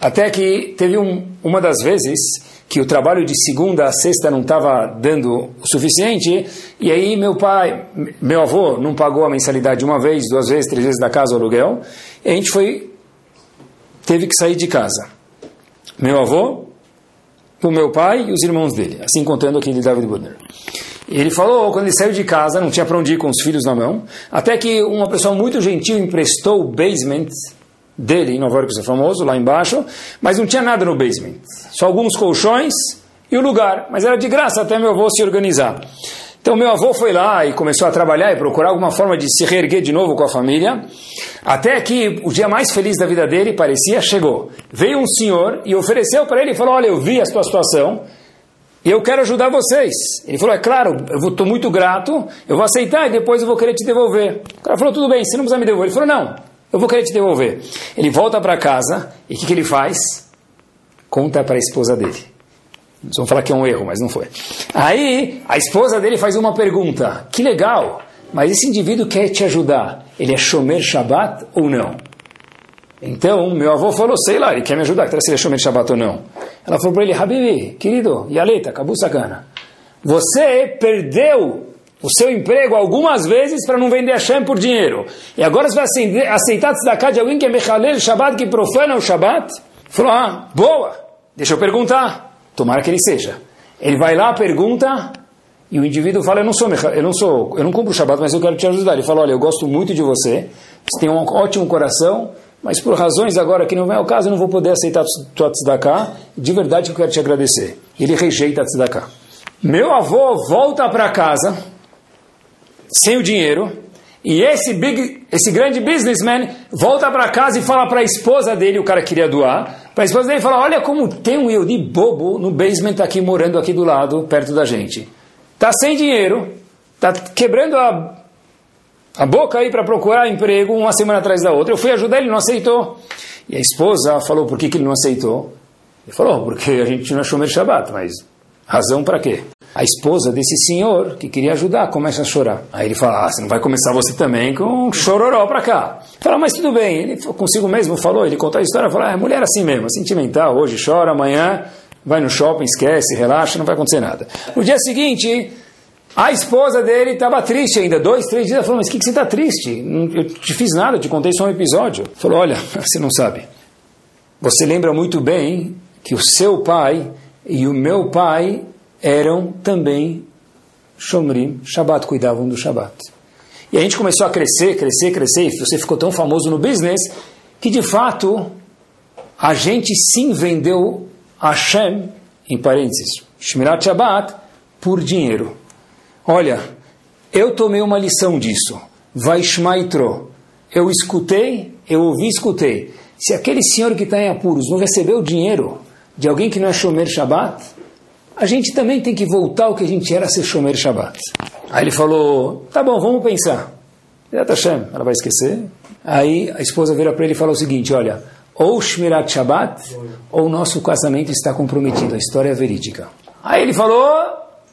Até 0.00 0.30
que 0.30 0.74
teve 0.76 0.96
um, 0.96 1.26
uma 1.42 1.60
das 1.60 1.82
vezes 1.82 2.18
que 2.70 2.80
o 2.80 2.86
trabalho 2.86 3.24
de 3.24 3.32
segunda 3.44 3.86
a 3.86 3.92
sexta 3.92 4.30
não 4.30 4.42
estava 4.42 4.86
dando 4.86 5.50
o 5.60 5.66
suficiente, 5.66 6.46
e 6.78 6.90
aí 6.92 7.16
meu 7.16 7.34
pai, 7.34 7.86
meu 8.22 8.42
avô, 8.42 8.78
não 8.78 8.94
pagou 8.94 9.24
a 9.24 9.28
mensalidade 9.28 9.84
uma 9.84 10.00
vez, 10.00 10.22
duas 10.30 10.48
vezes, 10.48 10.70
três 10.70 10.84
vezes 10.84 11.00
da 11.00 11.10
casa, 11.10 11.34
o 11.34 11.36
aluguel, 11.36 11.80
e 12.24 12.30
a 12.30 12.32
gente 12.32 12.48
foi, 12.50 12.92
teve 14.06 14.28
que 14.28 14.36
sair 14.36 14.54
de 14.54 14.68
casa. 14.68 15.08
Meu 15.98 16.20
avô, 16.20 16.69
o 17.68 17.72
meu 17.72 17.90
pai 17.90 18.26
e 18.28 18.32
os 18.32 18.42
irmãos 18.42 18.72
dele, 18.72 18.98
assim 19.02 19.24
contando 19.24 19.58
aqui 19.58 19.72
de 19.72 19.80
David 19.80 20.06
Budner. 20.06 20.36
Ele 21.08 21.30
falou, 21.30 21.72
quando 21.72 21.86
ele 21.86 21.96
saiu 21.96 22.12
de 22.12 22.22
casa, 22.24 22.60
não 22.60 22.70
tinha 22.70 22.86
para 22.86 22.96
onde 22.96 23.14
ir 23.14 23.16
com 23.16 23.28
os 23.28 23.42
filhos 23.42 23.64
na 23.64 23.74
mão, 23.74 24.04
até 24.30 24.56
que 24.56 24.82
uma 24.82 25.08
pessoa 25.08 25.34
muito 25.34 25.60
gentil 25.60 25.98
emprestou 25.98 26.60
o 26.60 26.64
basement 26.64 27.26
dele, 27.98 28.32
em 28.32 28.38
Nova 28.38 28.56
York, 28.56 28.72
que 28.72 28.80
é 28.80 28.84
famoso, 28.84 29.24
lá 29.24 29.36
embaixo, 29.36 29.84
mas 30.22 30.38
não 30.38 30.46
tinha 30.46 30.62
nada 30.62 30.84
no 30.84 30.96
basement. 30.96 31.34
Só 31.72 31.86
alguns 31.86 32.16
colchões 32.16 32.72
e 33.30 33.36
o 33.36 33.40
lugar. 33.40 33.88
Mas 33.90 34.04
era 34.04 34.16
de 34.16 34.28
graça 34.28 34.62
até 34.62 34.78
meu 34.78 34.90
avô 34.90 35.08
se 35.10 35.22
organizar. 35.22 35.80
Então 36.40 36.56
meu 36.56 36.70
avô 36.70 36.94
foi 36.94 37.12
lá 37.12 37.44
e 37.44 37.52
começou 37.52 37.86
a 37.86 37.90
trabalhar 37.90 38.32
e 38.32 38.36
procurar 38.36 38.70
alguma 38.70 38.90
forma 38.90 39.16
de 39.16 39.26
se 39.28 39.44
reerguer 39.44 39.82
de 39.82 39.92
novo 39.92 40.16
com 40.16 40.24
a 40.24 40.28
família, 40.28 40.84
até 41.44 41.78
que 41.82 42.20
o 42.24 42.32
dia 42.32 42.48
mais 42.48 42.70
feliz 42.70 42.96
da 42.96 43.06
vida 43.06 43.26
dele 43.26 43.52
parecia 43.52 44.00
chegou. 44.00 44.50
Veio 44.72 44.98
um 44.98 45.06
senhor 45.06 45.60
e 45.66 45.74
ofereceu 45.74 46.24
para 46.24 46.40
ele 46.40 46.52
e 46.52 46.54
falou: 46.54 46.74
"Olha, 46.74 46.86
eu 46.86 46.98
vi 46.98 47.20
a 47.20 47.26
sua 47.26 47.42
situação 47.42 48.04
e 48.82 48.90
eu 48.90 49.02
quero 49.02 49.20
ajudar 49.20 49.50
vocês". 49.50 49.92
Ele 50.26 50.38
falou: 50.38 50.54
"É 50.54 50.58
claro, 50.58 51.04
eu 51.10 51.28
estou 51.28 51.44
muito 51.44 51.70
grato, 51.70 52.26
eu 52.48 52.56
vou 52.56 52.64
aceitar 52.64 53.06
e 53.06 53.10
depois 53.10 53.42
eu 53.42 53.46
vou 53.46 53.56
querer 53.56 53.74
te 53.74 53.84
devolver". 53.84 54.40
O 54.58 54.62
cara 54.62 54.78
falou: 54.78 54.94
"Tudo 54.94 55.10
bem, 55.10 55.22
você 55.22 55.36
não 55.36 55.44
precisa 55.44 55.58
me 55.58 55.66
devolver". 55.66 55.88
Ele 55.88 55.94
falou: 55.94 56.08
"Não, 56.08 56.36
eu 56.72 56.78
vou 56.78 56.88
querer 56.88 57.02
te 57.02 57.12
devolver. 57.12 57.60
Ele 57.96 58.10
volta 58.10 58.40
para 58.40 58.56
casa 58.56 59.12
e 59.28 59.34
o 59.34 59.38
que, 59.38 59.46
que, 59.46 59.52
ele 59.52 59.64
faz? 59.64 59.98
Conta 61.08 61.42
para 61.42 61.56
a 61.56 61.58
esposa 61.58 61.96
dele. 61.96 62.24
Eles 63.02 63.16
vão 63.16 63.26
falar 63.26 63.42
que 63.42 63.52
é 63.52 63.54
um 63.54 63.66
erro, 63.66 63.86
mas 63.86 63.98
não 64.00 64.08
foi. 64.08 64.28
Aí 64.74 65.42
a 65.48 65.56
esposa 65.56 66.00
dele 66.00 66.16
faz 66.16 66.36
uma 66.36 66.52
pergunta: 66.54 67.26
Que 67.32 67.42
legal, 67.42 68.02
mas 68.32 68.50
esse 68.50 68.68
indivíduo 68.68 69.06
quer 69.06 69.28
te 69.28 69.44
ajudar. 69.44 70.04
Ele 70.18 70.34
é 70.34 70.36
Shomer 70.36 70.82
Shabbat 70.82 71.46
ou 71.54 71.70
não? 71.70 71.96
Então, 73.00 73.54
meu 73.54 73.72
avô 73.72 73.90
falou: 73.92 74.16
Sei 74.18 74.38
lá, 74.38 74.52
ele 74.52 74.62
quer 74.62 74.76
me 74.76 74.82
ajudar, 74.82 75.08
se 75.08 75.30
ele 75.30 75.34
é 75.34 75.38
Shomer 75.38 75.58
Shabbat 75.58 75.92
ou 75.92 75.96
não. 75.96 76.22
Ela 76.66 76.78
falou 76.78 76.92
para 76.92 77.04
ele: 77.04 77.14
Habibi, 77.14 77.76
querido, 77.78 78.26
Yaleta, 78.30 78.70
Kabu 78.72 78.94
Sakana. 78.96 79.46
Você 80.04 80.76
perdeu 80.78 81.70
o 82.02 82.08
seu 82.10 82.30
emprego 82.30 82.74
algumas 82.74 83.26
vezes 83.26 83.66
para 83.66 83.78
não 83.78 83.90
vender 83.90 84.12
Hashem 84.12 84.44
por 84.44 84.58
dinheiro. 84.58 85.06
E 85.36 85.42
agora 85.42 85.68
você 85.68 85.76
vai 85.76 86.26
aceitar 86.28 86.74
tzedakah 86.74 87.10
de 87.10 87.20
alguém 87.20 87.38
que 87.38 87.46
é 87.46 87.48
Mechalel 87.48 88.00
Shabbat, 88.00 88.36
que 88.36 88.46
profana 88.46 88.96
o 88.96 89.00
Shabbat? 89.00 89.52
Falou, 89.88 90.12
ah, 90.12 90.48
boa, 90.54 90.96
deixa 91.36 91.54
eu 91.54 91.58
perguntar. 91.58 92.29
Tomara 92.54 92.82
que 92.82 92.90
ele 92.90 93.00
seja. 93.00 93.38
Ele 93.80 93.96
vai 93.96 94.14
lá, 94.14 94.34
pergunta, 94.34 95.12
e 95.70 95.78
o 95.78 95.84
indivíduo 95.84 96.22
fala, 96.22 96.40
eu 96.40 96.44
não 96.44 96.52
sou, 96.52 96.68
eu 96.68 97.02
não 97.02 97.12
sou, 97.12 97.56
eu 97.56 97.62
não 97.62 97.70
cumpro 97.70 97.92
o 97.92 97.94
Shabbat, 97.94 98.20
mas 98.20 98.34
eu 98.34 98.40
quero 98.40 98.56
te 98.56 98.66
ajudar. 98.66 98.94
Ele 98.94 99.02
fala, 99.02 99.22
olha, 99.22 99.32
eu 99.32 99.38
gosto 99.38 99.68
muito 99.68 99.94
de 99.94 100.02
você, 100.02 100.48
você 100.84 101.00
tem 101.00 101.08
um 101.08 101.16
ótimo 101.16 101.66
coração, 101.66 102.32
mas 102.62 102.80
por 102.80 102.94
razões 102.94 103.38
agora 103.38 103.64
que 103.64 103.76
não 103.76 103.86
vem 103.86 103.96
ao 103.96 104.04
caso, 104.04 104.28
eu 104.28 104.32
não 104.32 104.38
vou 104.38 104.48
poder 104.48 104.70
aceitar 104.70 105.04
tua 105.34 105.50
tzedakah, 105.50 106.12
de 106.36 106.52
verdade 106.52 106.90
eu 106.90 106.96
quero 106.96 107.10
te 107.10 107.20
agradecer. 107.20 107.80
Ele 107.98 108.16
rejeita 108.16 108.62
a 108.62 108.64
tzedakah. 108.64 109.08
Meu 109.62 109.92
avô 109.92 110.44
volta 110.48 110.88
para 110.88 111.10
casa, 111.10 111.56
sem 112.88 113.16
o 113.16 113.22
dinheiro, 113.22 113.70
e 114.24 114.42
esse, 114.42 114.74
big, 114.74 115.26
esse 115.32 115.50
grande 115.50 115.80
businessman 115.80 116.50
volta 116.70 117.10
para 117.10 117.30
casa 117.30 117.58
e 117.58 117.62
fala 117.62 117.88
para 117.88 118.00
a 118.00 118.02
esposa 118.02 118.54
dele, 118.54 118.78
o 118.78 118.84
cara 118.84 119.02
queria 119.02 119.26
doar, 119.26 119.90
para 119.94 120.04
a 120.04 120.06
esposa 120.06 120.28
dele 120.28 120.40
fala, 120.40 120.58
olha 120.58 120.80
como 120.82 121.08
tem 121.08 121.38
um 121.38 121.50
eu 121.50 121.64
de 121.64 121.78
bobo 121.78 122.38
no 122.38 122.50
basement 122.50 123.02
aqui, 123.02 123.20
morando 123.20 123.58
aqui 123.58 123.72
do 123.72 123.82
lado, 123.82 124.24
perto 124.24 124.54
da 124.54 124.64
gente. 124.64 125.08
Tá 125.58 125.70
sem 125.72 125.96
dinheiro, 125.96 126.52
tá 127.00 127.12
quebrando 127.12 127.76
a, 127.76 128.18
a 129.16 129.26
boca 129.26 129.58
aí 129.58 129.70
para 129.70 129.84
procurar 129.84 130.28
emprego 130.28 130.74
uma 130.74 130.92
semana 130.92 131.18
atrás 131.18 131.42
da 131.42 131.52
outra. 131.52 131.72
Eu 131.72 131.78
fui 131.78 131.90
ajudar, 131.90 132.18
ele 132.18 132.28
não 132.28 132.36
aceitou. 132.36 132.98
E 133.48 133.56
a 133.56 133.60
esposa 133.60 134.20
falou, 134.20 134.46
por 134.46 134.58
que, 134.58 134.68
que 134.68 134.76
ele 134.76 134.84
não 134.84 134.92
aceitou? 134.92 135.54
Ele 136.06 136.14
falou, 136.14 136.44
porque 136.44 136.70
a 136.70 136.84
gente 136.84 137.12
não 137.14 137.24
Shomer 137.24 137.48
Shabbat, 137.48 137.90
mas 137.90 138.12
razão 138.66 139.02
para 139.02 139.18
quê? 139.18 139.42
A 139.74 139.84
esposa 139.84 140.32
desse 140.32 140.56
senhor, 140.66 141.16
que 141.16 141.28
queria 141.28 141.52
ajudar, 141.52 141.88
começa 141.90 142.22
a 142.22 142.24
chorar. 142.24 142.64
Aí 142.72 142.86
ele 142.86 142.94
fala, 142.94 143.26
ah, 143.26 143.30
você 143.30 143.40
não 143.40 143.48
vai 143.48 143.60
começar 143.60 143.92
você 143.92 144.12
também 144.12 144.54
com 144.54 144.64
um 144.64 144.92
chororó 144.92 145.46
para 145.46 145.62
cá. 145.62 146.00
Fala, 146.20 146.38
mas 146.38 146.52
tudo 146.52 146.72
bem. 146.72 146.96
Ele 147.02 147.16
consigo 147.22 147.68
mesmo 147.68 147.96
falou, 147.96 148.26
ele 148.26 148.36
contou 148.36 148.58
a 148.58 148.62
história, 148.62 148.90
falou, 148.90 149.06
ah, 149.06 149.12
é 149.12 149.16
mulher 149.16 149.42
assim 149.42 149.62
mesmo, 149.62 149.90
sentimental, 149.90 150.56
hoje 150.56 150.76
chora, 150.84 151.12
amanhã 151.12 151.66
vai 152.04 152.20
no 152.20 152.28
shopping, 152.28 152.64
esquece, 152.64 153.14
relaxa, 153.14 153.58
não 153.58 153.64
vai 153.64 153.74
acontecer 153.74 154.00
nada. 154.00 154.26
No 154.56 154.64
dia 154.64 154.78
seguinte, 154.78 155.52
a 156.16 156.32
esposa 156.32 156.82
dele 156.82 157.12
estava 157.12 157.40
triste 157.42 157.78
ainda, 157.78 158.00
dois, 158.00 158.26
três 158.26 158.46
dias. 158.46 158.56
Ela 158.56 158.64
falou, 158.64 158.78
mas 158.78 158.88
o 158.88 158.90
que, 158.90 158.98
que 158.98 159.04
você 159.04 159.10
está 159.10 159.24
triste? 159.24 159.84
Eu 160.14 160.24
te 160.24 160.54
fiz 160.54 160.70
nada, 160.74 160.98
te 160.98 161.08
contei 161.08 161.32
só 161.32 161.46
um 161.46 161.50
episódio. 161.50 162.04
Falou, 162.14 162.38
olha, 162.38 162.56
você 162.76 162.98
não 162.98 163.10
sabe. 163.10 163.44
Você 164.40 164.66
lembra 164.66 164.92
muito 164.92 165.20
bem 165.20 165.76
que 166.02 166.14
o 166.14 166.20
seu 166.20 166.62
pai 166.62 167.10
e 167.46 167.66
o 167.66 167.72
meu 167.72 168.10
pai 168.10 168.64
eram 169.02 169.52
também 169.62 170.24
Shomrim, 170.98 171.60
Shabbat, 171.64 172.06
cuidavam 172.06 172.48
do 172.48 172.56
Shabbat. 172.56 172.94
E 173.72 173.78
a 173.78 173.80
gente 173.80 173.96
começou 173.96 174.26
a 174.26 174.30
crescer, 174.30 174.76
crescer, 174.76 175.12
crescer, 175.12 175.46
e 175.46 175.58
você 175.58 175.78
ficou 175.78 175.96
tão 175.96 176.10
famoso 176.10 176.50
no 176.50 176.58
business 176.58 177.00
que 177.60 177.70
de 177.70 177.82
fato 177.82 178.50
a 179.38 179.54
gente 179.54 179.94
sim 180.12 180.32
vendeu 180.32 181.08
Hashem, 181.40 182.10
em 182.48 182.58
parênteses, 182.58 183.22
Shmirat 183.38 183.84
Shabbat, 183.84 184.34
por 184.80 185.00
dinheiro. 185.00 185.56
Olha, 186.26 186.60
eu 187.32 187.54
tomei 187.54 187.80
uma 187.80 187.98
lição 187.98 188.38
disso. 188.38 188.80
Vaishmaitro. 189.14 190.30
Eu 190.72 190.90
escutei, 190.90 191.74
eu 191.88 192.02
ouvi, 192.02 192.28
escutei. 192.28 192.94
Se 193.18 193.34
aquele 193.34 193.62
senhor 193.62 193.94
que 193.94 194.04
está 194.04 194.18
em 194.18 194.28
apuros 194.28 194.68
não 194.70 194.78
recebeu 194.78 195.22
dinheiro 195.22 195.80
de 196.16 196.28
alguém 196.28 196.50
que 196.50 196.60
não 196.60 196.68
é 196.68 196.72
Shomer 196.72 197.06
Shabbat, 197.06 197.62
a 198.40 198.46
gente 198.46 198.72
também 198.72 199.02
tem 199.02 199.14
que 199.14 199.26
voltar 199.26 199.66
ao 199.66 199.74
que 199.74 199.84
a 199.84 199.86
gente 199.86 200.14
era 200.14 200.26
ser 200.26 200.42
Shomer 200.42 200.74
Shabbat. 200.74 201.18
Aí 201.70 201.84
ele 201.84 201.90
falou, 201.90 202.66
tá 202.72 202.82
bom, 202.82 202.98
vamos 202.98 203.22
pensar. 203.22 203.70
Ela 204.32 205.04
vai 205.04 205.12
esquecer. 205.12 205.66
Aí 206.02 206.50
a 206.56 206.62
esposa 206.62 206.94
vira 206.94 207.12
para 207.12 207.24
ele 207.24 207.34
e 207.34 207.36
fala 207.36 207.52
o 207.52 207.54
seguinte, 207.54 207.92
olha, 207.92 208.22
ou 208.54 208.80
Shmirat 208.80 209.30
Shabbat, 209.30 209.94
ou 210.32 210.48
nosso 210.48 210.80
casamento 210.80 211.30
está 211.30 211.52
comprometido, 211.52 212.14
a 212.14 212.18
história 212.18 212.48
é 212.48 212.54
verídica. 212.54 213.08
Aí 213.44 213.60
ele 213.62 213.74
falou, 213.74 214.08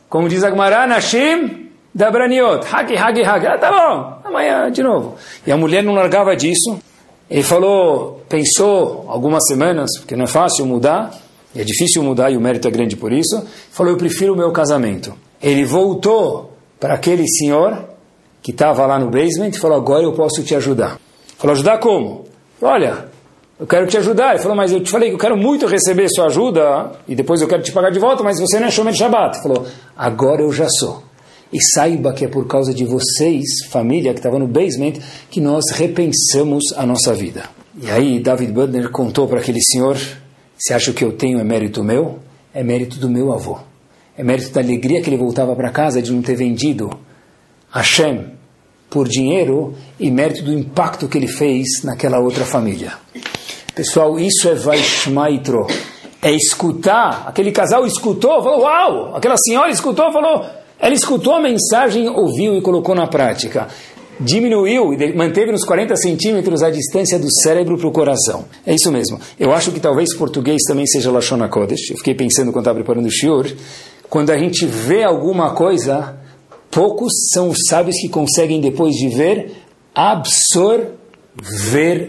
como 0.09 0.29
diz 0.29 0.45
Agmará, 0.45 0.87
Nashim 0.87 1.67
Dabraniot, 1.93 2.65
Haki, 2.71 2.95
Haki, 2.95 3.23
Haki. 3.23 3.47
Ah, 3.47 3.57
tá 3.57 3.69
bom, 3.69 4.29
amanhã 4.29 4.71
de 4.71 4.81
novo. 4.81 5.15
E 5.45 5.51
a 5.51 5.57
mulher 5.57 5.83
não 5.83 5.93
largava 5.93 6.37
disso. 6.37 6.79
Ele 7.29 7.43
falou, 7.43 8.23
pensou 8.29 9.05
algumas 9.09 9.45
semanas, 9.45 9.89
porque 9.99 10.15
não 10.15 10.23
é 10.23 10.27
fácil 10.27 10.65
mudar, 10.65 11.11
é 11.57 11.63
difícil 11.63 12.03
mudar 12.03 12.31
e 12.31 12.37
o 12.37 12.41
mérito 12.41 12.67
é 12.67 12.71
grande 12.71 12.95
por 12.95 13.11
isso. 13.11 13.43
Falou: 13.71 13.93
Eu 13.93 13.97
prefiro 13.97 14.33
o 14.33 14.37
meu 14.37 14.51
casamento. 14.51 15.13
Ele 15.41 15.65
voltou 15.65 16.53
para 16.79 16.93
aquele 16.93 17.27
senhor 17.27 17.85
que 18.41 18.51
estava 18.51 18.85
lá 18.85 18.99
no 18.99 19.09
basement 19.09 19.49
e 19.49 19.57
falou: 19.59 19.77
Agora 19.77 20.03
eu 20.03 20.13
posso 20.13 20.43
te 20.43 20.55
ajudar. 20.55 20.99
Falou: 21.37 21.53
Ajudar 21.53 21.79
como? 21.79 22.25
Olha, 22.61 23.05
eu 23.59 23.65
quero 23.65 23.87
te 23.87 23.97
ajudar. 23.97 24.31
Ele 24.31 24.39
falou: 24.39 24.55
Mas 24.55 24.71
eu 24.71 24.81
te 24.81 24.91
falei 24.91 25.09
que 25.09 25.15
eu 25.15 25.19
quero 25.19 25.37
muito 25.37 25.65
receber 25.65 26.07
sua 26.09 26.27
ajuda 26.27 26.91
e 27.07 27.15
depois 27.15 27.41
eu 27.41 27.47
quero 27.47 27.63
te 27.63 27.71
pagar 27.71 27.89
de 27.89 27.99
volta, 27.99 28.23
mas 28.23 28.39
você 28.39 28.59
não 28.59 28.67
é 28.67 28.71
Shomer 28.71 28.93
Shabbat. 28.93 29.37
Ele 29.37 29.43
falou: 29.43 29.67
Agora 29.95 30.41
eu 30.41 30.51
já 30.51 30.67
sou. 30.69 31.03
E 31.51 31.59
saiba 31.73 32.13
que 32.13 32.25
é 32.25 32.27
por 32.27 32.45
causa 32.45 32.73
de 32.73 32.83
vocês, 32.83 33.45
família 33.69 34.13
que 34.13 34.19
estava 34.19 34.37
no 34.37 34.47
basement, 34.47 34.93
que 35.31 35.39
nós 35.39 35.63
repensamos 35.73 36.63
a 36.75 36.85
nossa 36.85 37.13
vida. 37.13 37.43
E 37.81 37.89
aí 37.89 38.19
David 38.19 38.51
Budner 38.51 38.89
contou 38.89 39.27
para 39.27 39.39
aquele 39.39 39.61
senhor 39.61 39.97
você 40.57 40.73
acha 40.73 40.91
que 40.91 41.03
eu 41.03 41.11
tenho 41.11 41.39
é 41.39 41.43
mérito 41.43 41.83
meu? 41.83 42.17
É 42.53 42.63
mérito 42.63 42.97
do 42.97 43.07
meu 43.07 43.31
avô. 43.31 43.59
É 44.17 44.23
mérito 44.23 44.49
da 44.49 44.59
alegria 44.59 45.01
que 45.01 45.09
ele 45.09 45.17
voltava 45.17 45.55
para 45.55 45.69
casa 45.69 46.01
de 46.01 46.11
não 46.11 46.23
ter 46.23 46.35
vendido 46.35 46.89
Hashem 47.71 48.31
por 48.89 49.07
dinheiro 49.07 49.75
e 49.99 50.09
mérito 50.09 50.43
do 50.43 50.51
impacto 50.51 51.07
que 51.07 51.17
ele 51.17 51.27
fez 51.27 51.83
naquela 51.83 52.17
outra 52.19 52.43
família. 52.43 52.93
Pessoal, 53.75 54.19
isso 54.19 54.49
é 54.49 54.55
Vaishmaitro. 54.55 55.67
É 56.19 56.31
escutar. 56.31 57.25
Aquele 57.27 57.51
casal 57.51 57.85
escutou, 57.85 58.41
falou, 58.41 58.61
uau! 58.61 59.15
Aquela 59.15 59.35
senhora 59.37 59.69
escutou, 59.69 60.11
falou, 60.11 60.43
ela 60.79 60.95
escutou 60.95 61.35
a 61.35 61.39
mensagem, 61.39 62.09
ouviu 62.09 62.57
e 62.57 62.61
colocou 62.61 62.95
na 62.95 63.05
prática 63.05 63.67
diminuiu 64.19 64.93
e 64.93 65.13
manteve 65.13 65.51
nos 65.51 65.63
40 65.63 65.95
centímetros 65.95 66.63
a 66.63 66.69
distância 66.69 67.19
do 67.19 67.31
cérebro 67.41 67.77
para 67.77 67.87
o 67.87 67.91
coração. 67.91 68.45
É 68.65 68.73
isso 68.73 68.91
mesmo. 68.91 69.19
Eu 69.39 69.53
acho 69.53 69.71
que 69.71 69.79
talvez 69.79 70.15
português 70.15 70.61
também 70.67 70.85
seja 70.87 71.11
Lashon 71.11 71.47
Kodesh. 71.49 71.91
Eu 71.91 71.97
fiquei 71.97 72.15
pensando 72.15 72.51
quando 72.51 72.63
estava 72.63 72.75
preparando 72.75 73.05
o 73.05 73.11
shiur. 73.11 73.47
Quando 74.09 74.31
a 74.31 74.37
gente 74.37 74.65
vê 74.65 75.03
alguma 75.03 75.53
coisa, 75.53 76.17
poucos 76.71 77.11
são 77.33 77.49
os 77.49 77.57
sábios 77.67 77.97
que 77.97 78.09
conseguem, 78.09 78.61
depois 78.61 78.95
de 78.95 79.09
ver, 79.09 79.51
absorver 79.93 80.95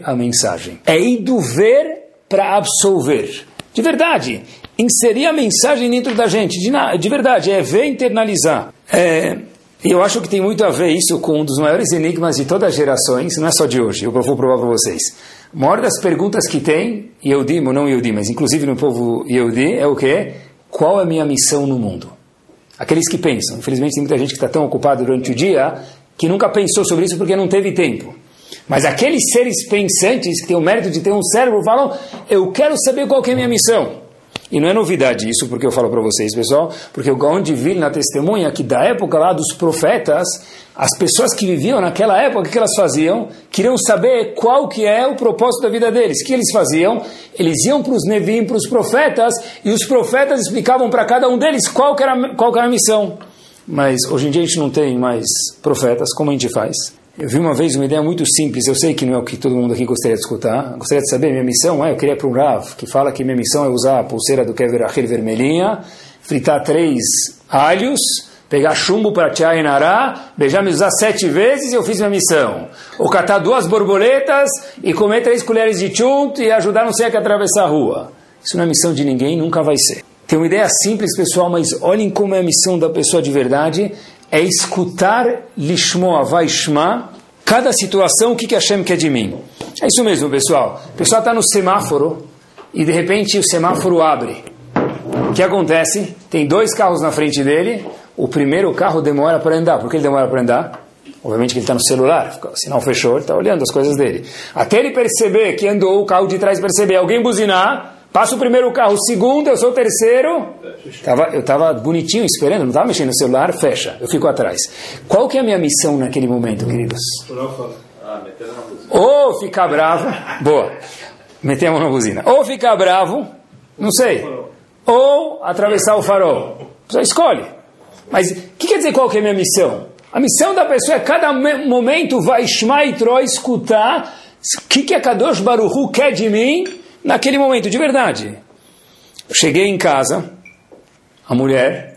a 0.05 0.15
mensagem. 0.15 0.79
É 0.87 0.99
ir 0.99 1.19
do 1.19 1.41
ver 1.41 1.99
para 2.29 2.57
absolver. 2.57 3.47
De 3.75 3.83
verdade. 3.83 4.43
Inserir 4.79 5.27
a 5.27 5.33
mensagem 5.33 5.91
dentro 5.91 6.15
da 6.15 6.27
gente. 6.27 6.59
De, 6.59 6.71
de 6.99 7.09
verdade. 7.09 7.51
É 7.51 7.63
ver 7.63 7.87
internalizar. 7.87 8.73
É, 8.93 9.39
e 9.85 9.91
eu 9.93 10.03
acho 10.03 10.21
que 10.21 10.29
tem 10.29 10.41
muito 10.41 10.65
a 10.65 10.71
ver 10.71 10.91
isso 10.91 11.21
com 11.21 11.41
um 11.41 11.45
dos 11.45 11.59
maiores 11.59 11.93
enigmas 11.93 12.37
de 12.37 12.45
todas 12.45 12.71
as 12.71 12.75
gerações, 12.75 13.37
não 13.37 13.47
é 13.47 13.51
só 13.53 13.65
de 13.67 13.81
hoje, 13.81 14.05
eu 14.05 14.11
vou 14.11 14.23
provar 14.37 14.59
para 14.59 14.67
vocês. 14.67 15.01
A 15.55 15.57
maior 15.57 15.81
das 15.81 16.01
perguntas 16.01 16.49
que 16.49 16.59
tem, 16.59 17.11
Yehudim 17.25 17.65
ou 17.65 17.73
não 17.73 17.89
Yehudim, 17.89 18.13
mas 18.13 18.29
inclusive 18.29 18.67
no 18.67 18.77
povo 18.77 19.25
Yehudi, 19.29 19.75
é 19.75 19.87
o 19.87 19.95
quê? 19.95 20.33
Qual 20.69 20.99
é 20.99 21.05
a 21.05 21.07
minha 21.07 21.25
missão 21.25 21.67
no 21.67 21.79
mundo? 21.79 22.11
Aqueles 22.79 23.09
que 23.09 23.19
pensam. 23.19 23.59
Infelizmente 23.59 23.95
tem 23.95 24.03
muita 24.03 24.19
gente 24.19 24.31
que 24.31 24.35
está 24.35 24.49
tão 24.49 24.65
ocupada 24.65 25.05
durante 25.05 25.33
o 25.33 25.35
dia 25.35 25.83
que 26.17 26.29
nunca 26.29 26.49
pensou 26.49 26.85
sobre 26.85 27.05
isso 27.05 27.17
porque 27.17 27.37
não 27.37 27.49
teve 27.49 27.73
tempo. 27.73 28.15
Mas 28.69 28.85
aqueles 28.85 29.23
seres 29.33 29.67
pensantes 29.69 30.41
que 30.41 30.49
têm 30.49 30.57
o 30.57 30.61
mérito 30.61 30.91
de 30.91 31.01
ter 31.01 31.13
um 31.13 31.23
cérebro 31.23 31.63
falam, 31.65 31.97
eu 32.29 32.51
quero 32.51 32.75
saber 32.85 33.07
qual 33.07 33.25
é 33.25 33.31
a 33.31 33.35
minha 33.35 33.49
missão. 33.49 34.08
E 34.51 34.59
não 34.59 34.69
é 34.69 34.73
novidade 34.73 35.29
isso 35.29 35.47
porque 35.47 35.67
eu 35.67 35.71
falo 35.71 35.91
para 35.91 36.01
vocês, 36.01 36.35
pessoal, 36.35 36.73
porque 36.93 37.11
o 37.11 37.17
Gaon 37.17 37.43
de 37.43 37.55
Vilna 37.55 37.91
testemunha 37.91 38.51
que 38.51 38.63
da 38.63 38.83
época 38.83 39.19
lá 39.19 39.35
dos 39.35 39.53
profetas, 39.55 40.27
as 40.75 40.97
pessoas 40.99 41.35
que 41.35 41.45
viviam 41.45 41.81
naquela 41.81 42.21
época, 42.23 42.49
o 42.49 42.51
que 42.51 42.57
elas 42.57 42.71
faziam? 42.75 43.29
Queriam 43.51 43.77
saber 43.77 44.35
qual 44.35 44.67
que 44.67 44.87
é 44.87 45.07
o 45.07 45.17
propósito 45.17 45.63
da 45.63 45.69
vida 45.69 45.93
deles. 45.93 46.23
O 46.23 46.27
que 46.27 46.33
eles 46.33 46.51
faziam? 46.51 47.03
Eles 47.39 47.65
iam 47.67 47.83
para 47.83 47.93
os 47.93 48.05
Nevim, 48.07 48.45
para 48.45 48.57
os 48.57 48.67
profetas, 48.69 49.35
e 49.63 49.71
os 49.71 49.85
profetas 49.87 50.41
explicavam 50.41 50.89
para 50.89 51.05
cada 51.05 51.29
um 51.29 51.37
deles 51.37 51.69
qual 51.69 51.95
que, 51.95 52.03
era, 52.03 52.35
qual 52.35 52.51
que 52.51 52.59
era 52.59 52.69
a 52.69 52.71
missão. 52.71 53.19
Mas 53.67 53.99
hoje 54.11 54.29
em 54.29 54.31
dia 54.31 54.43
a 54.43 54.47
gente 54.47 54.59
não 54.59 54.71
tem 54.71 54.97
mais 54.99 55.27
profetas, 55.61 56.09
como 56.15 56.31
a 56.31 56.33
gente 56.33 56.49
faz? 56.49 56.75
Eu 57.21 57.29
vi 57.29 57.37
uma 57.37 57.53
vez 57.53 57.75
uma 57.75 57.85
ideia 57.85 58.01
muito 58.01 58.23
simples, 58.25 58.69
eu 58.69 58.77
sei 58.77 58.95
que 58.95 59.05
não 59.05 59.15
é 59.15 59.19
o 59.19 59.25
que 59.25 59.37
todo 59.37 59.53
mundo 59.53 59.75
aqui 59.75 59.85
gostaria 59.85 60.15
de 60.15 60.21
escutar. 60.21 60.77
gostaria 60.79 61.03
de 61.03 61.11
saber, 61.11 61.33
minha 61.33 61.43
missão 61.43 61.85
é, 61.85 61.91
eu 61.91 61.97
queria 61.97 62.15
para 62.15 62.29
um 62.29 62.33
Rav, 62.33 62.77
que 62.77 62.87
fala 62.87 63.11
que 63.11 63.25
minha 63.25 63.37
missão 63.37 63.65
é 63.65 63.69
usar 63.69 63.99
a 63.99 64.05
pulseira 64.05 64.45
do 64.45 64.55
Kever 64.55 64.83
Achil 64.83 65.05
vermelhinha, 65.09 65.81
fritar 66.23 66.63
três 66.63 67.01
alhos, 67.51 67.99
pegar 68.49 68.73
chumbo 68.77 69.13
para 69.13 69.31
Tia 69.31 69.53
Inará, 69.57 70.31
beijar 70.37 70.63
me 70.63 70.71
usar 70.71 70.93
sete 70.93 71.27
vezes 71.29 71.73
e 71.73 71.75
eu 71.75 71.83
fiz 71.83 71.97
minha 71.97 72.09
missão. 72.09 72.69
Ou 73.01 73.11
catar 73.11 73.41
duas 73.41 73.67
borboletas 73.67 74.49
e 74.81 74.95
comer 74.95 75.21
três 75.21 75.43
colheres 75.43 75.81
de 75.81 75.93
chunt 75.93 76.41
e 76.41 76.53
ajudar 76.53 76.85
não 76.85 76.93
sei 76.93 77.07
a 77.07 77.11
que 77.11 77.17
atravessar 77.17 77.65
a 77.65 77.67
rua. 77.67 78.13
Isso 78.45 78.57
não 78.57 78.63
é 78.63 78.67
missão 78.69 78.95
de 78.95 79.05
ninguém, 79.05 79.37
nunca 79.37 79.61
vai 79.61 79.77
ser. 79.77 80.05
Tem 80.25 80.39
uma 80.39 80.47
ideia 80.47 80.69
simples, 80.85 81.17
pessoal, 81.17 81.51
mas 81.51 81.67
olhem 81.81 82.11
como 82.11 82.35
é 82.37 82.39
a 82.39 82.43
missão 82.45 82.79
da 82.79 82.89
pessoa 82.91 83.21
de 83.21 83.33
verdade 83.33 83.93
é 84.31 84.41
escutar 84.41 85.27
Lishmoa 85.57 86.25
Vaishma, 86.25 87.11
cada 87.45 87.73
situação, 87.73 88.33
o 88.33 88.37
que, 88.37 88.47
que 88.47 88.55
Hashem 88.55 88.85
quer 88.85 88.97
de 88.97 89.09
mim. 89.09 89.39
É 89.81 89.87
isso 89.87 90.05
mesmo, 90.05 90.29
pessoal. 90.29 90.83
O 90.95 90.97
pessoal 90.97 91.21
está 91.21 91.33
no 91.33 91.43
semáforo 91.43 92.27
e 92.75 92.85
de 92.85 92.93
repente 92.93 93.39
o 93.39 93.43
semáforo 93.43 94.03
abre. 94.03 94.45
O 95.31 95.33
que 95.33 95.43
acontece? 95.43 96.15
Tem 96.29 96.47
dois 96.47 96.75
carros 96.75 97.01
na 97.01 97.11
frente 97.11 97.43
dele. 97.43 97.87
O 98.17 98.29
primeiro 98.29 98.73
carro 98.75 99.01
demora 99.01 99.39
para 99.39 99.57
andar. 99.57 99.79
Por 99.79 99.91
que 99.91 99.97
ele 99.97 100.03
demora 100.03 100.29
para 100.29 100.43
andar? 100.43 100.89
Obviamente 101.23 101.53
que 101.53 101.59
ele 101.59 101.65
está 101.65 101.75
no 101.75 101.83
celular, 101.83 102.39
o 102.43 102.57
sinal 102.57 102.81
fechou, 102.81 103.13
ele 103.13 103.21
está 103.23 103.35
olhando 103.35 103.63
as 103.63 103.71
coisas 103.73 103.97
dele. 103.97 104.25
Até 104.55 104.79
ele 104.79 104.93
perceber 104.93 105.55
que 105.55 105.67
andou, 105.67 106.01
o 106.01 106.07
carro 106.07 106.29
de 106.29 106.39
trás 106.39 106.61
perceber, 106.61 106.97
alguém 106.97 107.21
buzinar, 107.21 107.98
Passa 108.19 108.35
o 108.35 108.39
primeiro 108.39 108.73
carro, 108.73 108.95
o 108.95 109.01
segundo, 109.05 109.47
eu 109.47 109.57
sou 109.57 109.71
o 109.71 109.73
terceiro. 109.73 110.49
Tava, 111.05 111.29
eu 111.33 111.39
estava 111.39 111.73
bonitinho 111.73 112.25
esperando, 112.25 112.63
não 112.63 112.71
estava 112.71 112.89
mexendo 112.89 113.07
no 113.07 113.15
celular, 113.15 113.53
fecha, 113.53 113.97
eu 114.01 114.09
fico 114.09 114.27
atrás. 114.27 114.59
Qual 115.07 115.29
que 115.29 115.39
é 115.39 115.41
a 115.41 115.45
minha 115.45 115.57
missão 115.57 115.97
naquele 115.97 116.27
momento, 116.27 116.67
queridos? 116.67 116.99
Ou 118.91 119.39
ficar 119.39 119.69
bravo, 119.69 120.09
boa, 120.43 120.73
meter 121.41 121.69
a 121.69 121.71
mão 121.71 121.79
na 121.79 121.89
buzina. 121.89 122.25
Ou 122.27 122.45
ficar 122.45 122.75
bravo, 122.75 123.25
não 123.79 123.93
sei. 123.93 124.29
Ou 124.85 125.45
atravessar 125.45 125.95
o 125.95 126.03
farol. 126.03 126.73
Você 126.89 127.03
escolhe. 127.03 127.45
Mas 128.11 128.33
o 128.33 128.35
que 128.59 128.67
quer 128.67 128.79
dizer 128.79 128.93
qual 128.93 129.09
que 129.09 129.19
é 129.19 129.21
a 129.21 129.23
minha 129.23 129.35
missão? 129.35 129.87
A 130.13 130.19
missão 130.19 130.57
da 130.57 130.65
pessoa 130.65 130.97
é 130.97 131.01
cada 131.01 131.33
momento 131.33 132.21
vai 132.21 132.49
Shmaitró 132.49 133.21
escutar 133.21 134.13
o 134.57 134.69
que, 134.69 134.83
que 134.83 134.95
a 134.95 135.01
Kadosh 135.01 135.39
Baruchu 135.39 135.89
quer 135.93 136.11
de 136.11 136.29
mim 136.29 136.65
naquele 137.09 137.39
momento, 137.39 137.71
de 137.71 137.79
verdade. 137.79 138.39
Eu 139.27 139.35
cheguei 139.35 139.67
em 139.67 139.79
casa, 139.79 140.31
a 141.27 141.35
mulher, 141.35 141.97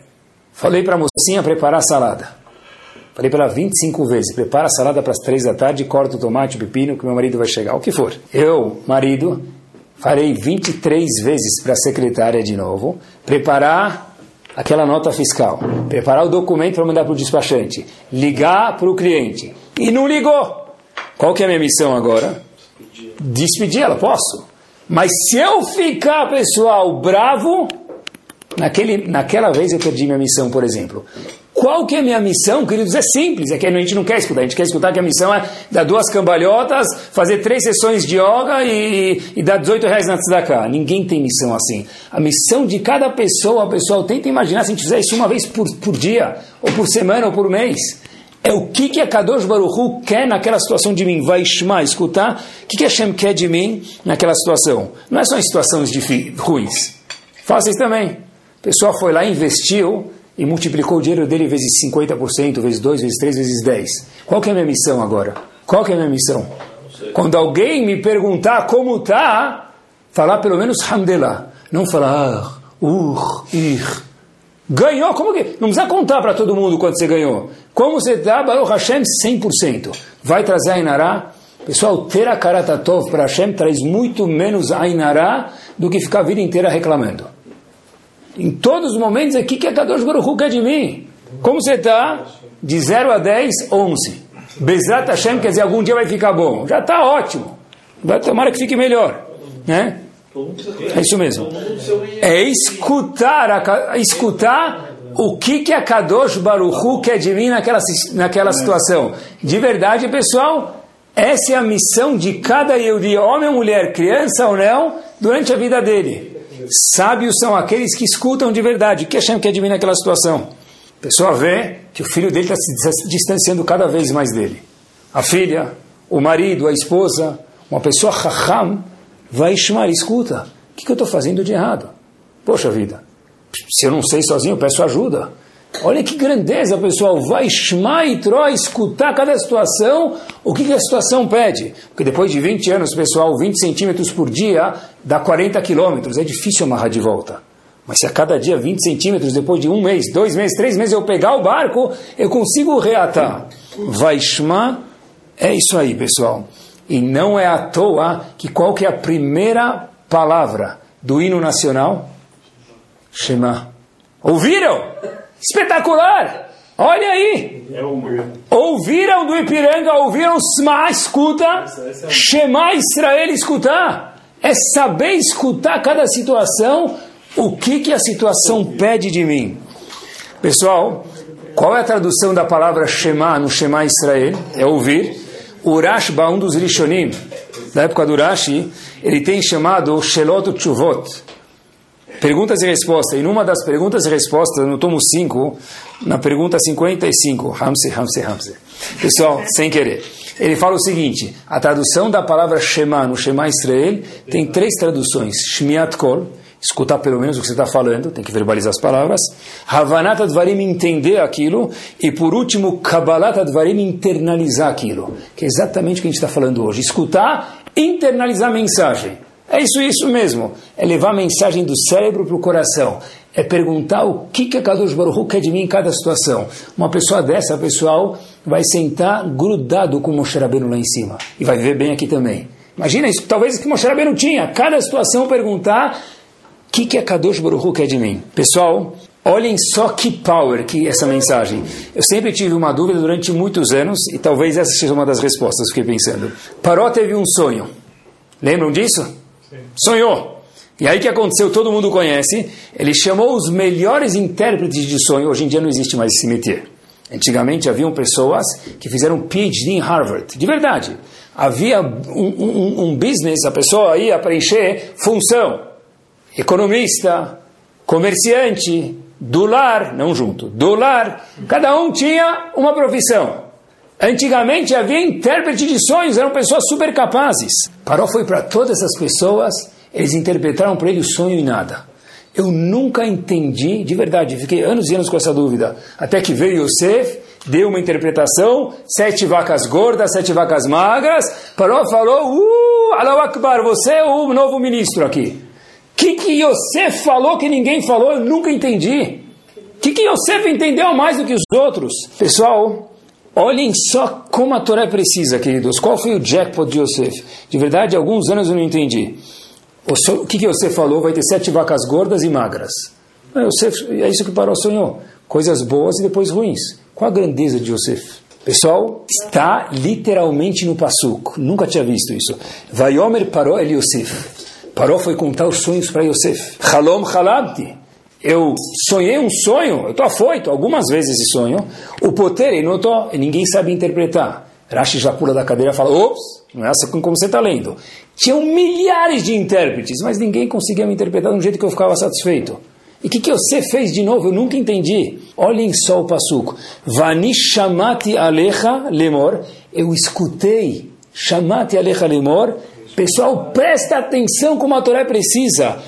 falei 0.53 0.83
para 0.83 0.95
a 0.95 0.97
mocinha 0.97 1.43
preparar 1.43 1.79
a 1.79 1.83
salada. 1.83 2.29
Falei 3.13 3.29
para 3.29 3.43
ela 3.43 3.53
25 3.53 4.07
vezes, 4.07 4.33
prepara 4.33 4.67
a 4.67 4.69
salada 4.69 5.01
para 5.03 5.11
as 5.11 5.17
3 5.17 5.43
da 5.43 5.53
tarde, 5.53 5.83
corta 5.83 6.15
o 6.15 6.19
tomate, 6.19 6.55
o 6.55 6.59
pepino, 6.61 6.97
que 6.97 7.05
meu 7.05 7.13
marido 7.13 7.37
vai 7.37 7.45
chegar, 7.45 7.75
o 7.75 7.81
que 7.81 7.91
for. 7.91 8.13
Eu, 8.33 8.81
marido, 8.87 9.43
farei 9.97 10.33
23 10.33 11.05
vezes 11.21 11.61
para 11.61 11.73
a 11.73 11.75
secretária 11.75 12.41
de 12.41 12.55
novo, 12.55 12.97
preparar 13.25 14.15
aquela 14.55 14.85
nota 14.85 15.11
fiscal, 15.11 15.59
preparar 15.89 16.25
o 16.25 16.29
documento 16.29 16.75
para 16.75 16.85
mandar 16.85 17.03
para 17.03 17.11
o 17.11 17.17
despachante, 17.17 17.85
ligar 18.13 18.77
para 18.77 18.89
o 18.89 18.95
cliente. 18.95 19.53
E 19.77 19.91
não 19.91 20.07
ligou. 20.07 20.73
Qual 21.17 21.33
que 21.33 21.43
é 21.43 21.45
a 21.45 21.49
minha 21.49 21.59
missão 21.59 21.93
agora? 21.93 22.41
Despedir 23.19 23.81
ela, 23.81 23.97
posso. 23.97 24.50
Mas 24.91 25.09
se 25.29 25.37
eu 25.37 25.63
ficar, 25.63 26.29
pessoal, 26.29 26.99
bravo, 26.99 27.65
naquele, 28.57 29.07
naquela 29.07 29.49
vez 29.49 29.71
eu 29.71 29.79
perdi 29.79 30.03
minha 30.03 30.17
missão, 30.17 30.51
por 30.51 30.65
exemplo. 30.65 31.05
Qual 31.53 31.85
que 31.85 31.95
é 31.95 31.99
a 31.99 32.01
minha 32.01 32.19
missão, 32.19 32.65
queridos? 32.65 32.93
É 32.93 33.01
simples, 33.01 33.51
é 33.51 33.57
que 33.57 33.65
a 33.65 33.71
gente 33.71 33.95
não 33.95 34.03
quer 34.03 34.17
escutar, 34.17 34.41
a 34.41 34.43
gente 34.43 34.55
quer 34.55 34.63
escutar 34.63 34.91
que 34.91 34.99
a 34.99 35.01
missão 35.01 35.33
é 35.33 35.47
dar 35.71 35.85
duas 35.85 36.11
cambalhotas, 36.11 36.87
fazer 37.13 37.37
três 37.37 37.63
sessões 37.63 38.05
de 38.05 38.17
yoga 38.17 38.65
e, 38.65 39.21
e 39.33 39.41
dar 39.41 39.59
18 39.59 39.87
reais 39.87 40.07
na 40.07 40.17
tzedakah. 40.17 40.67
Ninguém 40.67 41.07
tem 41.07 41.21
missão 41.21 41.55
assim. 41.55 41.87
A 42.11 42.19
missão 42.19 42.65
de 42.65 42.79
cada 42.79 43.09
pessoa, 43.11 43.69
pessoal, 43.69 44.03
tenta 44.03 44.27
imaginar 44.27 44.65
se 44.65 44.73
a 44.73 44.75
gente 44.75 44.83
fizer 44.83 44.99
isso 44.99 45.15
uma 45.15 45.29
vez 45.29 45.45
por, 45.45 45.65
por 45.77 45.95
dia, 45.95 46.35
ou 46.61 46.69
por 46.73 46.85
semana, 46.85 47.27
ou 47.27 47.31
por 47.31 47.49
mês. 47.49 47.77
É 48.43 48.51
o 48.51 48.67
que, 48.67 48.89
que 48.89 48.99
a 48.99 49.07
Kadosh 49.07 49.45
Baruchu 49.45 50.01
quer 50.01 50.27
naquela 50.27 50.59
situação 50.59 50.93
de 50.93 51.05
mim. 51.05 51.21
Vai 51.23 51.43
chamar, 51.45 51.83
escutar. 51.83 52.43
O 52.63 52.67
que, 52.67 52.77
que 52.77 52.83
Hashem 52.83 53.13
quer 53.13 53.33
de 53.33 53.47
mim 53.47 53.83
naquela 54.03 54.33
situação? 54.33 54.91
Não 55.09 55.19
é 55.19 55.25
só 55.25 55.37
em 55.37 55.43
situações 55.43 55.91
ruins. 56.37 56.95
Fáceis 57.43 57.75
também. 57.75 58.17
O 58.59 58.61
pessoal 58.63 58.97
foi 58.99 59.11
lá 59.11 59.23
investiu 59.25 60.11
e 60.37 60.45
multiplicou 60.45 60.97
o 60.97 61.01
dinheiro 61.01 61.27
dele 61.27 61.47
vezes 61.47 61.67
50%, 61.85 62.59
vezes 62.59 62.79
2, 62.79 63.01
vezes 63.01 63.17
3, 63.17 63.35
vezes 63.35 63.63
10. 63.63 63.89
Qual 64.25 64.41
que 64.41 64.49
é 64.49 64.51
a 64.51 64.55
minha 64.55 64.65
missão 64.65 65.01
agora? 65.01 65.35
Qual 65.65 65.83
que 65.83 65.91
é 65.91 65.95
a 65.95 65.97
minha 65.97 66.09
missão? 66.09 66.47
Quando 67.13 67.35
alguém 67.35 67.85
me 67.85 68.01
perguntar 68.01 68.67
como 68.67 68.97
está, 68.97 69.71
falar 70.11 70.39
pelo 70.39 70.57
menos 70.57 70.77
Hamdelah. 70.91 71.51
Não 71.71 71.85
falar 71.85 72.59
Ur, 72.81 73.45
Ir. 73.53 74.10
Ganhou? 74.73 75.13
Como 75.13 75.33
que? 75.33 75.57
Não 75.59 75.67
precisa 75.67 75.85
contar 75.85 76.21
para 76.21 76.33
todo 76.33 76.55
mundo 76.55 76.77
quanto 76.77 76.97
você 76.97 77.05
ganhou. 77.05 77.49
Como 77.73 77.99
você 77.99 78.13
está? 78.13 78.41
Baruch 78.41 78.69
Hashem 78.69 79.03
100%. 79.25 79.93
Vai 80.23 80.45
trazer 80.45 80.71
Ainará? 80.71 81.33
Pessoal, 81.65 82.05
ter 82.05 82.27
a 82.27 82.37
Karatatov 82.37 83.11
para 83.11 83.23
Hashem 83.23 83.51
traz 83.53 83.79
muito 83.81 84.25
menos 84.25 84.71
Ainará 84.71 85.51
do 85.77 85.89
que 85.89 85.99
ficar 85.99 86.21
a 86.21 86.23
vida 86.23 86.39
inteira 86.39 86.69
reclamando. 86.69 87.27
Em 88.37 88.49
todos 88.49 88.93
os 88.93 88.97
momentos 88.97 89.35
aqui 89.35 89.57
que 89.57 89.67
a 89.67 89.73
Kadosh 89.73 90.05
Baruch 90.05 90.37
quer 90.37 90.49
de 90.49 90.61
mim. 90.61 91.05
Como 91.41 91.61
você 91.61 91.73
está? 91.73 92.23
De 92.63 92.79
0 92.79 93.11
a 93.11 93.17
10, 93.17 93.71
11. 93.71 94.21
Bezrat 94.57 95.07
Hashem 95.09 95.39
quer 95.39 95.49
dizer 95.49 95.61
algum 95.61 95.83
dia 95.83 95.95
vai 95.95 96.05
ficar 96.05 96.31
bom. 96.31 96.65
Já 96.65 96.79
está 96.79 97.03
ótimo. 97.03 97.57
Vai 98.01 98.21
tomara 98.21 98.51
que 98.51 98.57
fique 98.57 98.75
melhor. 98.77 99.25
Né? 99.67 99.99
É 100.95 101.01
isso 101.01 101.17
mesmo. 101.17 101.49
É 102.21 102.41
escutar, 102.43 103.51
a, 103.51 103.97
escutar 103.97 104.91
o 105.15 105.37
que, 105.37 105.59
que 105.59 105.73
a 105.73 105.81
Kadosh 105.81 106.37
Baruchu 106.37 107.01
quer 107.01 107.17
de 107.17 107.33
mim 107.33 107.49
naquela, 107.49 107.79
naquela 108.13 108.53
situação. 108.53 109.13
De 109.43 109.59
verdade, 109.59 110.07
pessoal, 110.07 110.85
essa 111.15 111.53
é 111.53 111.55
a 111.55 111.61
missão 111.61 112.15
de 112.15 112.35
cada 112.35 112.75
Yehudi, 112.75 113.17
homem 113.17 113.49
ou 113.49 113.55
mulher, 113.55 113.91
criança 113.91 114.47
ou 114.47 114.55
não, 114.55 114.99
durante 115.19 115.51
a 115.51 115.57
vida 115.57 115.81
dele. 115.81 116.37
Sábios 116.95 117.35
são 117.39 117.55
aqueles 117.55 117.95
que 117.97 118.05
escutam 118.05 118.51
de 118.51 118.61
verdade. 118.61 119.03
O 119.03 119.07
que 119.07 119.17
Hashem 119.17 119.39
quer 119.39 119.51
de 119.51 119.59
mim 119.59 119.67
naquela 119.67 119.95
situação? 119.95 120.49
A 120.99 121.01
pessoa 121.01 121.33
vê 121.33 121.79
que 121.93 122.01
o 122.01 122.05
filho 122.05 122.31
dele 122.31 122.45
está 122.45 122.55
se 122.55 123.09
distanciando 123.09 123.63
cada 123.65 123.87
vez 123.87 124.11
mais 124.11 124.31
dele. 124.31 124.61
A 125.13 125.21
filha, 125.21 125.73
o 126.09 126.21
marido, 126.21 126.67
a 126.67 126.71
esposa, 126.71 127.39
uma 127.69 127.81
pessoa 127.81 128.13
raham, 128.13 128.83
vai 129.31 129.55
chamar, 129.55 129.89
escuta, 129.89 130.47
o 130.71 130.75
que, 130.75 130.85
que 130.85 130.91
eu 130.91 130.95
estou 130.95 131.07
fazendo 131.07 131.43
de 131.43 131.53
errado? 131.53 131.89
Poxa 132.45 132.69
vida, 132.69 133.03
se 133.69 133.85
eu 133.85 133.91
não 133.91 134.03
sei 134.03 134.21
sozinho, 134.21 134.53
eu 134.53 134.57
peço 134.57 134.83
ajuda. 134.83 135.31
Olha 135.83 136.03
que 136.03 136.15
grandeza, 136.15 136.77
pessoal. 136.77 137.21
Vai 137.21 137.49
Shema 137.49 138.05
e 138.05 138.17
Troy 138.17 138.53
escutar 138.53 139.15
cada 139.15 139.37
situação, 139.39 140.17
o 140.43 140.53
que, 140.53 140.65
que, 140.65 140.73
a 140.73 140.79
situação 140.79 141.27
pede. 141.27 141.73
Porque 141.89 142.03
depois 142.03 142.29
de 142.29 142.39
20 142.39 142.71
anos, 142.71 142.93
pessoal, 142.93 143.37
20 143.37 143.57
centímetros 143.57 144.11
por 144.11 144.29
dia 144.29 144.73
dá 145.03 145.19
40 145.19 145.61
quilômetros. 145.61 146.17
É 146.17 146.23
difícil 146.23 146.65
amarrar 146.65 146.89
de 146.89 146.99
volta. 146.99 147.41
Mas 147.87 147.99
se 147.99 148.05
a 148.05 148.09
cada 148.09 148.37
dia 148.37 148.57
20 148.57 148.83
centímetros, 148.83 149.33
depois 149.33 149.59
de 149.61 149.69
um 149.69 149.81
mês, 149.81 150.05
dois 150.13 150.35
meses, 150.35 150.55
três 150.55 150.77
meses, 150.77 150.93
eu 150.93 151.03
pegar 151.03 151.35
o 151.35 151.41
barco, 151.41 151.91
eu 152.17 152.29
consigo 152.29 152.77
reatar. 152.77 153.47
Vai 153.87 154.19
Shema, 154.19 154.83
é 155.37 155.55
isso 155.55 155.77
aí, 155.77 155.95
pessoal. 155.95 156.47
E 156.91 156.99
não 156.99 157.39
é 157.39 157.47
à 157.47 157.57
toa 157.57 158.25
que 158.37 158.49
qual 158.49 158.73
que 158.73 158.85
é 158.85 158.89
a 158.89 158.91
primeira 158.91 159.87
palavra 160.09 160.77
do 161.01 161.21
hino 161.21 161.39
nacional? 161.39 162.09
Shema. 163.13 163.69
Ouviram? 164.21 164.91
Espetacular! 165.41 166.49
Olha 166.77 167.11
aí! 167.11 167.65
Ouviram 168.49 169.25
do 169.25 169.37
Ipiranga, 169.37 169.93
ouviram 169.93 170.35
Sma, 170.37 170.91
escuta, 170.91 171.63
Shema 172.09 172.73
Israel, 172.73 173.29
escutar. 173.29 174.17
É 174.43 174.51
saber 174.75 175.13
escutar 175.13 175.81
cada 175.81 176.05
situação, 176.07 176.97
o 177.37 177.55
que, 177.55 177.79
que 177.79 177.93
a 177.93 177.99
situação 177.99 178.65
pede 178.65 179.09
de 179.09 179.23
mim. 179.23 179.57
Pessoal, 180.41 181.05
qual 181.55 181.73
é 181.77 181.79
a 181.79 181.85
tradução 181.85 182.33
da 182.33 182.43
palavra 182.43 182.85
Shema 182.85 183.39
no 183.39 183.49
Shema 183.49 183.85
Israel? 183.85 184.33
É 184.57 184.65
ouvir. 184.65 185.30
O 185.63 185.79
Rashba, 185.79 186.29
um 186.29 186.39
dos 186.39 186.55
Rishonim, 186.55 187.11
da 187.73 187.83
época 187.83 188.05
do 188.05 188.15
Rashi, 188.15 188.71
ele 189.03 189.21
tem 189.21 189.41
chamado 189.41 190.01
Shelot 190.01 190.59
Chuvot. 190.59 191.23
Perguntas 192.19 192.61
e 192.61 192.65
respostas. 192.67 193.19
E 193.19 193.23
numa 193.23 193.43
das 193.43 193.63
perguntas 193.63 194.05
e 194.05 194.09
respostas, 194.09 194.67
no 194.67 194.77
tomo 194.77 194.99
5, 194.99 195.57
na 196.05 196.17
pergunta 196.17 196.57
55, 196.59 197.57
Hamse, 197.59 197.91
Hamse, 197.95 198.21
Hamse. 198.21 198.55
Pessoal, 198.99 199.43
sem 199.55 199.69
querer. 199.69 200.03
Ele 200.39 200.55
fala 200.55 200.75
o 200.75 200.79
seguinte: 200.79 201.35
a 201.47 201.59
tradução 201.59 202.09
da 202.09 202.21
palavra 202.21 202.59
Shema 202.59 203.07
no 203.07 203.15
Shema 203.15 203.47
Israel 203.47 204.01
tem 204.29 204.47
três 204.47 204.73
traduções: 204.79 205.33
Shmiat 205.53 205.97
Kol, 205.97 206.27
escutar 206.61 206.99
pelo 206.99 207.19
menos 207.19 207.37
o 207.37 207.41
que 207.41 207.47
você 207.47 207.53
está 207.53 207.65
falando, 207.65 208.11
tem 208.11 208.23
que 208.23 208.31
verbalizar 208.31 208.69
as 208.69 208.79
palavras. 208.79 209.19
Havanat 209.67 210.21
Advarim, 210.21 210.61
entender 210.61 211.19
aquilo. 211.19 211.71
E 211.99 212.11
por 212.11 212.35
último, 212.35 212.77
Kabbalat 212.77 213.39
Advarim, 213.39 213.81
internalizar 213.81 214.69
aquilo. 214.69 215.17
Que 215.35 215.45
é 215.45 215.47
exatamente 215.47 215.99
o 215.99 216.01
que 216.03 216.07
a 216.07 216.11
gente 216.11 216.17
está 216.17 216.27
falando 216.27 216.63
hoje. 216.63 216.81
Escutar, 216.81 217.63
internalizar 217.75 218.49
a 218.49 218.53
mensagem. 218.53 219.17
É 219.49 219.61
isso, 219.61 219.81
isso 219.81 220.07
mesmo. 220.07 220.53
É 220.77 220.85
levar 220.85 221.09
a 221.09 221.15
mensagem 221.15 221.65
do 221.65 221.77
cérebro 221.89 222.25
para 222.25 222.35
o 222.35 222.39
coração. 222.39 222.99
É 223.33 223.43
perguntar 223.43 224.05
o 224.05 224.27
que, 224.31 224.45
que 224.45 224.57
a 224.57 224.61
Kadosh 224.61 224.93
Baruch 224.93 225.27
quer 225.27 225.41
de 225.41 225.51
mim 225.51 225.61
em 225.61 225.67
cada 225.67 225.91
situação. 225.91 226.47
Uma 226.77 226.89
pessoa 226.89 227.23
dessa, 227.23 227.57
pessoal, 227.57 228.17
vai 228.45 228.61
sentar 228.63 229.27
grudado 229.27 229.99
com 229.99 230.11
o 230.11 230.15
Moshe 230.15 230.37
Rabbeinu 230.37 230.69
lá 230.69 230.77
em 230.77 230.85
cima. 230.85 231.17
E 231.39 231.43
vai 231.43 231.57
viver 231.57 231.75
bem 231.75 231.91
aqui 231.91 232.07
também. 232.07 232.47
Imagina 232.77 233.09
isso, 233.09 233.23
talvez 233.27 233.57
que 233.57 233.65
o 233.65 233.69
Moshe 233.69 233.85
Rabbeinu 233.85 234.15
tinha. 234.15 234.47
Cada 234.47 234.79
situação 234.79 235.27
perguntar 235.27 236.01
o 236.71 236.73
que, 236.73 236.85
que 236.85 236.97
a 236.97 237.03
Kadosh 237.03 237.39
Baruch 237.39 237.73
quer 237.73 237.85
de 237.85 237.97
mim? 237.97 238.23
Pessoal, 238.33 238.95
olhem 239.25 239.57
só 239.57 239.89
que 239.89 240.09
power 240.09 240.63
que 240.63 240.87
essa 240.87 241.05
mensagem. 241.05 241.61
Eu 241.93 242.01
sempre 242.01 242.31
tive 242.31 242.53
uma 242.53 242.71
dúvida 242.71 242.97
durante 242.97 243.29
muitos 243.33 243.71
anos 243.71 243.99
e 244.13 244.17
talvez 244.17 244.55
essa 244.55 244.71
seja 244.71 244.93
uma 244.93 245.05
das 245.05 245.19
respostas. 245.19 245.67
Fiquei 245.67 245.83
pensando. 245.83 246.31
Paró 246.63 246.89
teve 246.89 247.13
um 247.13 247.25
sonho. 247.25 247.67
Lembram 248.41 248.71
disso? 248.71 249.03
Sim. 249.49 249.57
Sonhou. 249.83 250.41
E 250.79 250.87
aí 250.87 250.97
o 250.97 251.01
que 251.01 251.09
aconteceu? 251.09 251.51
Todo 251.51 251.73
mundo 251.73 251.91
conhece. 251.91 252.49
Ele 252.73 252.93
chamou 252.93 253.35
os 253.35 253.49
melhores 253.49 254.15
intérpretes 254.15 254.85
de 254.87 254.95
sonho. 255.05 255.27
Hoje 255.27 255.43
em 255.43 255.49
dia 255.49 255.59
não 255.59 255.67
existe 255.67 255.97
mais 255.97 256.09
esse 256.15 256.25
métier. 256.25 256.63
Antigamente 257.11 257.67
haviam 257.67 257.91
pessoas 257.91 258.45
que 258.79 258.89
fizeram 258.89 259.23
PhD 259.23 259.71
em 259.71 259.79
Harvard. 259.79 260.37
De 260.37 260.45
verdade. 260.45 260.95
Havia 261.35 261.81
um, 261.81 262.33
um, 262.39 262.83
um 262.85 262.95
business, 262.95 263.43
a 263.45 263.51
pessoa 263.51 263.97
ia 263.97 264.17
preencher 264.19 264.93
função 265.03 265.70
economista, 266.37 267.39
comerciante, 267.85 268.97
do 269.19 269.45
lar, 269.45 269.93
não 269.93 270.15
junto, 270.15 270.47
do 270.47 270.73
lar, 270.73 271.29
cada 271.47 271.79
um 271.79 271.91
tinha 271.91 272.51
uma 272.55 272.73
profissão. 272.73 273.51
Antigamente 273.99 274.73
havia 274.73 274.99
intérprete 274.99 275.67
de 275.67 275.77
sonhos, 275.85 276.17
eram 276.17 276.31
pessoas 276.31 276.63
super 276.67 276.91
capazes. 276.91 277.51
Paró 277.85 278.07
foi 278.07 278.25
para 278.25 278.41
todas 278.41 278.71
essas 278.71 278.97
pessoas, 278.97 279.53
eles 279.93 280.13
interpretaram 280.13 280.75
para 280.75 280.89
ele 280.89 281.01
o 281.01 281.03
sonho 281.03 281.37
e 281.37 281.43
nada. 281.43 281.85
Eu 282.33 282.47
nunca 282.47 283.05
entendi, 283.05 283.83
de 283.83 283.93
verdade, 283.93 284.37
fiquei 284.37 284.63
anos 284.63 284.89
e 284.89 284.95
anos 284.95 285.09
com 285.09 285.17
essa 285.17 285.33
dúvida, 285.33 285.75
até 285.99 286.19
que 286.19 286.33
veio 286.33 286.63
Yosef 286.63 287.19
deu 287.45 287.69
uma 287.69 287.79
interpretação, 287.79 288.73
sete 288.87 289.25
vacas 289.25 289.65
gordas, 289.67 290.11
sete 290.13 290.31
vacas 290.31 290.65
magras, 290.67 291.51
Paró 291.55 291.83
falou, 291.89 292.33
uh, 292.33 292.93
Allahu 292.93 293.19
Akbar, 293.19 293.63
você 293.63 293.93
é 293.93 294.03
o 294.03 294.33
novo 294.33 294.59
ministro 294.59 295.05
aqui. 295.05 295.50
O 296.01 296.03
que, 296.03 296.15
que 296.15 296.43
Yosef 296.43 297.03
falou 297.03 297.37
que 297.37 297.47
ninguém 297.47 297.79
falou? 297.85 298.13
Eu 298.13 298.25
nunca 298.25 298.49
entendi. 298.49 299.19
O 299.55 299.79
que, 299.79 299.91
que 299.91 300.01
Yosef 300.01 300.49
entendeu 300.49 300.95
mais 300.95 301.17
do 301.17 301.25
que 301.25 301.33
os 301.35 301.43
outros? 301.53 301.93
Pessoal, 302.17 302.91
Olhem 303.35 303.71
só 303.91 304.25
como 304.31 304.55
a 304.55 304.61
Torá 304.61 304.85
é 304.85 304.87
precisa, 304.87 305.37
queridos. 305.37 305.77
Qual 305.79 305.99
foi 305.99 306.15
o 306.15 306.19
jackpot 306.19 306.67
de 306.71 306.79
Yosef? 306.79 307.23
De 307.47 307.57
verdade, 307.59 307.95
alguns 307.95 308.29
anos 308.31 308.49
eu 308.49 308.55
não 308.55 308.63
entendi. 308.63 309.13
O 309.87 310.25
que, 310.25 310.39
que 310.39 310.47
Yosef 310.47 310.73
falou? 310.73 311.01
Vai 311.03 311.13
ter 311.13 311.21
sete 311.21 311.51
vacas 311.51 311.87
gordas 311.87 312.23
e 312.23 312.29
magras. 312.29 312.71
Yosef, 313.35 313.91
é 313.91 314.09
isso 314.09 314.25
que 314.25 314.31
Paró 314.31 314.55
sonhou. 314.55 315.01
Coisas 315.27 315.61
boas 315.61 315.99
e 315.99 316.01
depois 316.01 316.31
ruins. 316.31 316.79
Qual 316.95 317.11
a 317.11 317.13
grandeza 317.13 317.59
de 317.59 317.71
Yosef? 317.71 318.21
Pessoal, 318.43 319.05
está 319.07 319.69
literalmente 319.71 320.65
no 320.65 320.75
Passuco. 320.75 321.39
Nunca 321.39 321.67
tinha 321.67 321.83
visto 321.83 322.11
isso. 322.11 322.35
Vaiomer 322.73 323.27
Paró 323.27 323.59
el 323.59 323.77
Yosef. 323.77 324.40
Paró 324.73 324.97
foi 324.99 325.15
contar 325.15 325.47
os 325.47 325.57
sonhos 325.61 325.89
para 325.89 326.03
Yosef. 326.03 326.57
Halom 326.59 327.03
halabti 327.03 327.81
eu 328.23 328.53
sonhei 328.87 329.17
um 329.17 329.29
sonho, 329.29 329.85
eu 329.85 329.91
estou 329.91 330.05
afoito 330.05 330.49
algumas 330.49 330.85
vezes 330.89 331.11
esse 331.11 331.31
sonho, 331.31 331.57
o 332.01 332.11
poter 332.11 332.53
e 332.53 332.61
não 332.61 332.79
tô, 332.79 333.07
ninguém 333.13 333.45
sabe 333.45 333.71
interpretar. 333.71 334.47
Rashi 334.69 334.99
já 334.99 335.11
pula 335.11 335.33
da 335.33 335.43
cadeira 335.43 335.71
e 335.71 335.75
fala, 335.75 335.89
ops, 335.89 336.19
não 336.53 336.65
é 336.65 336.69
assim 336.69 336.87
como 337.01 337.15
você 337.15 337.25
está 337.25 337.39
lendo. 337.39 337.75
Tinham 338.15 338.41
milhares 338.41 339.23
de 339.23 339.35
intérpretes, 339.35 340.01
mas 340.01 340.17
ninguém 340.17 340.47
conseguia 340.47 340.85
me 340.85 340.93
interpretar 340.93 341.31
de 341.31 341.37
um 341.37 341.41
jeito 341.41 341.57
que 341.57 341.65
eu 341.65 341.71
ficava 341.71 341.95
satisfeito. 341.95 342.57
E 343.03 343.07
o 343.07 343.09
que, 343.09 343.19
que 343.19 343.31
você 343.31 343.63
fez 343.63 343.91
de 343.91 344.03
novo? 344.03 344.27
Eu 344.27 344.31
nunca 344.31 344.55
entendi. 344.55 345.17
Olhem 345.35 345.73
só 345.73 346.01
o 346.01 346.05
passuco. 346.05 346.55
Vani 346.85 347.33
chamati 347.33 348.15
alecha 348.15 348.89
lemor. 348.91 349.43
Eu 349.73 349.91
escutei. 349.91 350.91
Chamati 351.11 351.75
alecha 351.75 352.05
lemor. 352.05 352.57
Pessoal, 352.95 353.51
presta 353.53 353.97
atenção 353.97 354.57
como 354.57 354.75
a 354.75 354.81
Torá 354.81 355.05
precisa. 355.05 355.79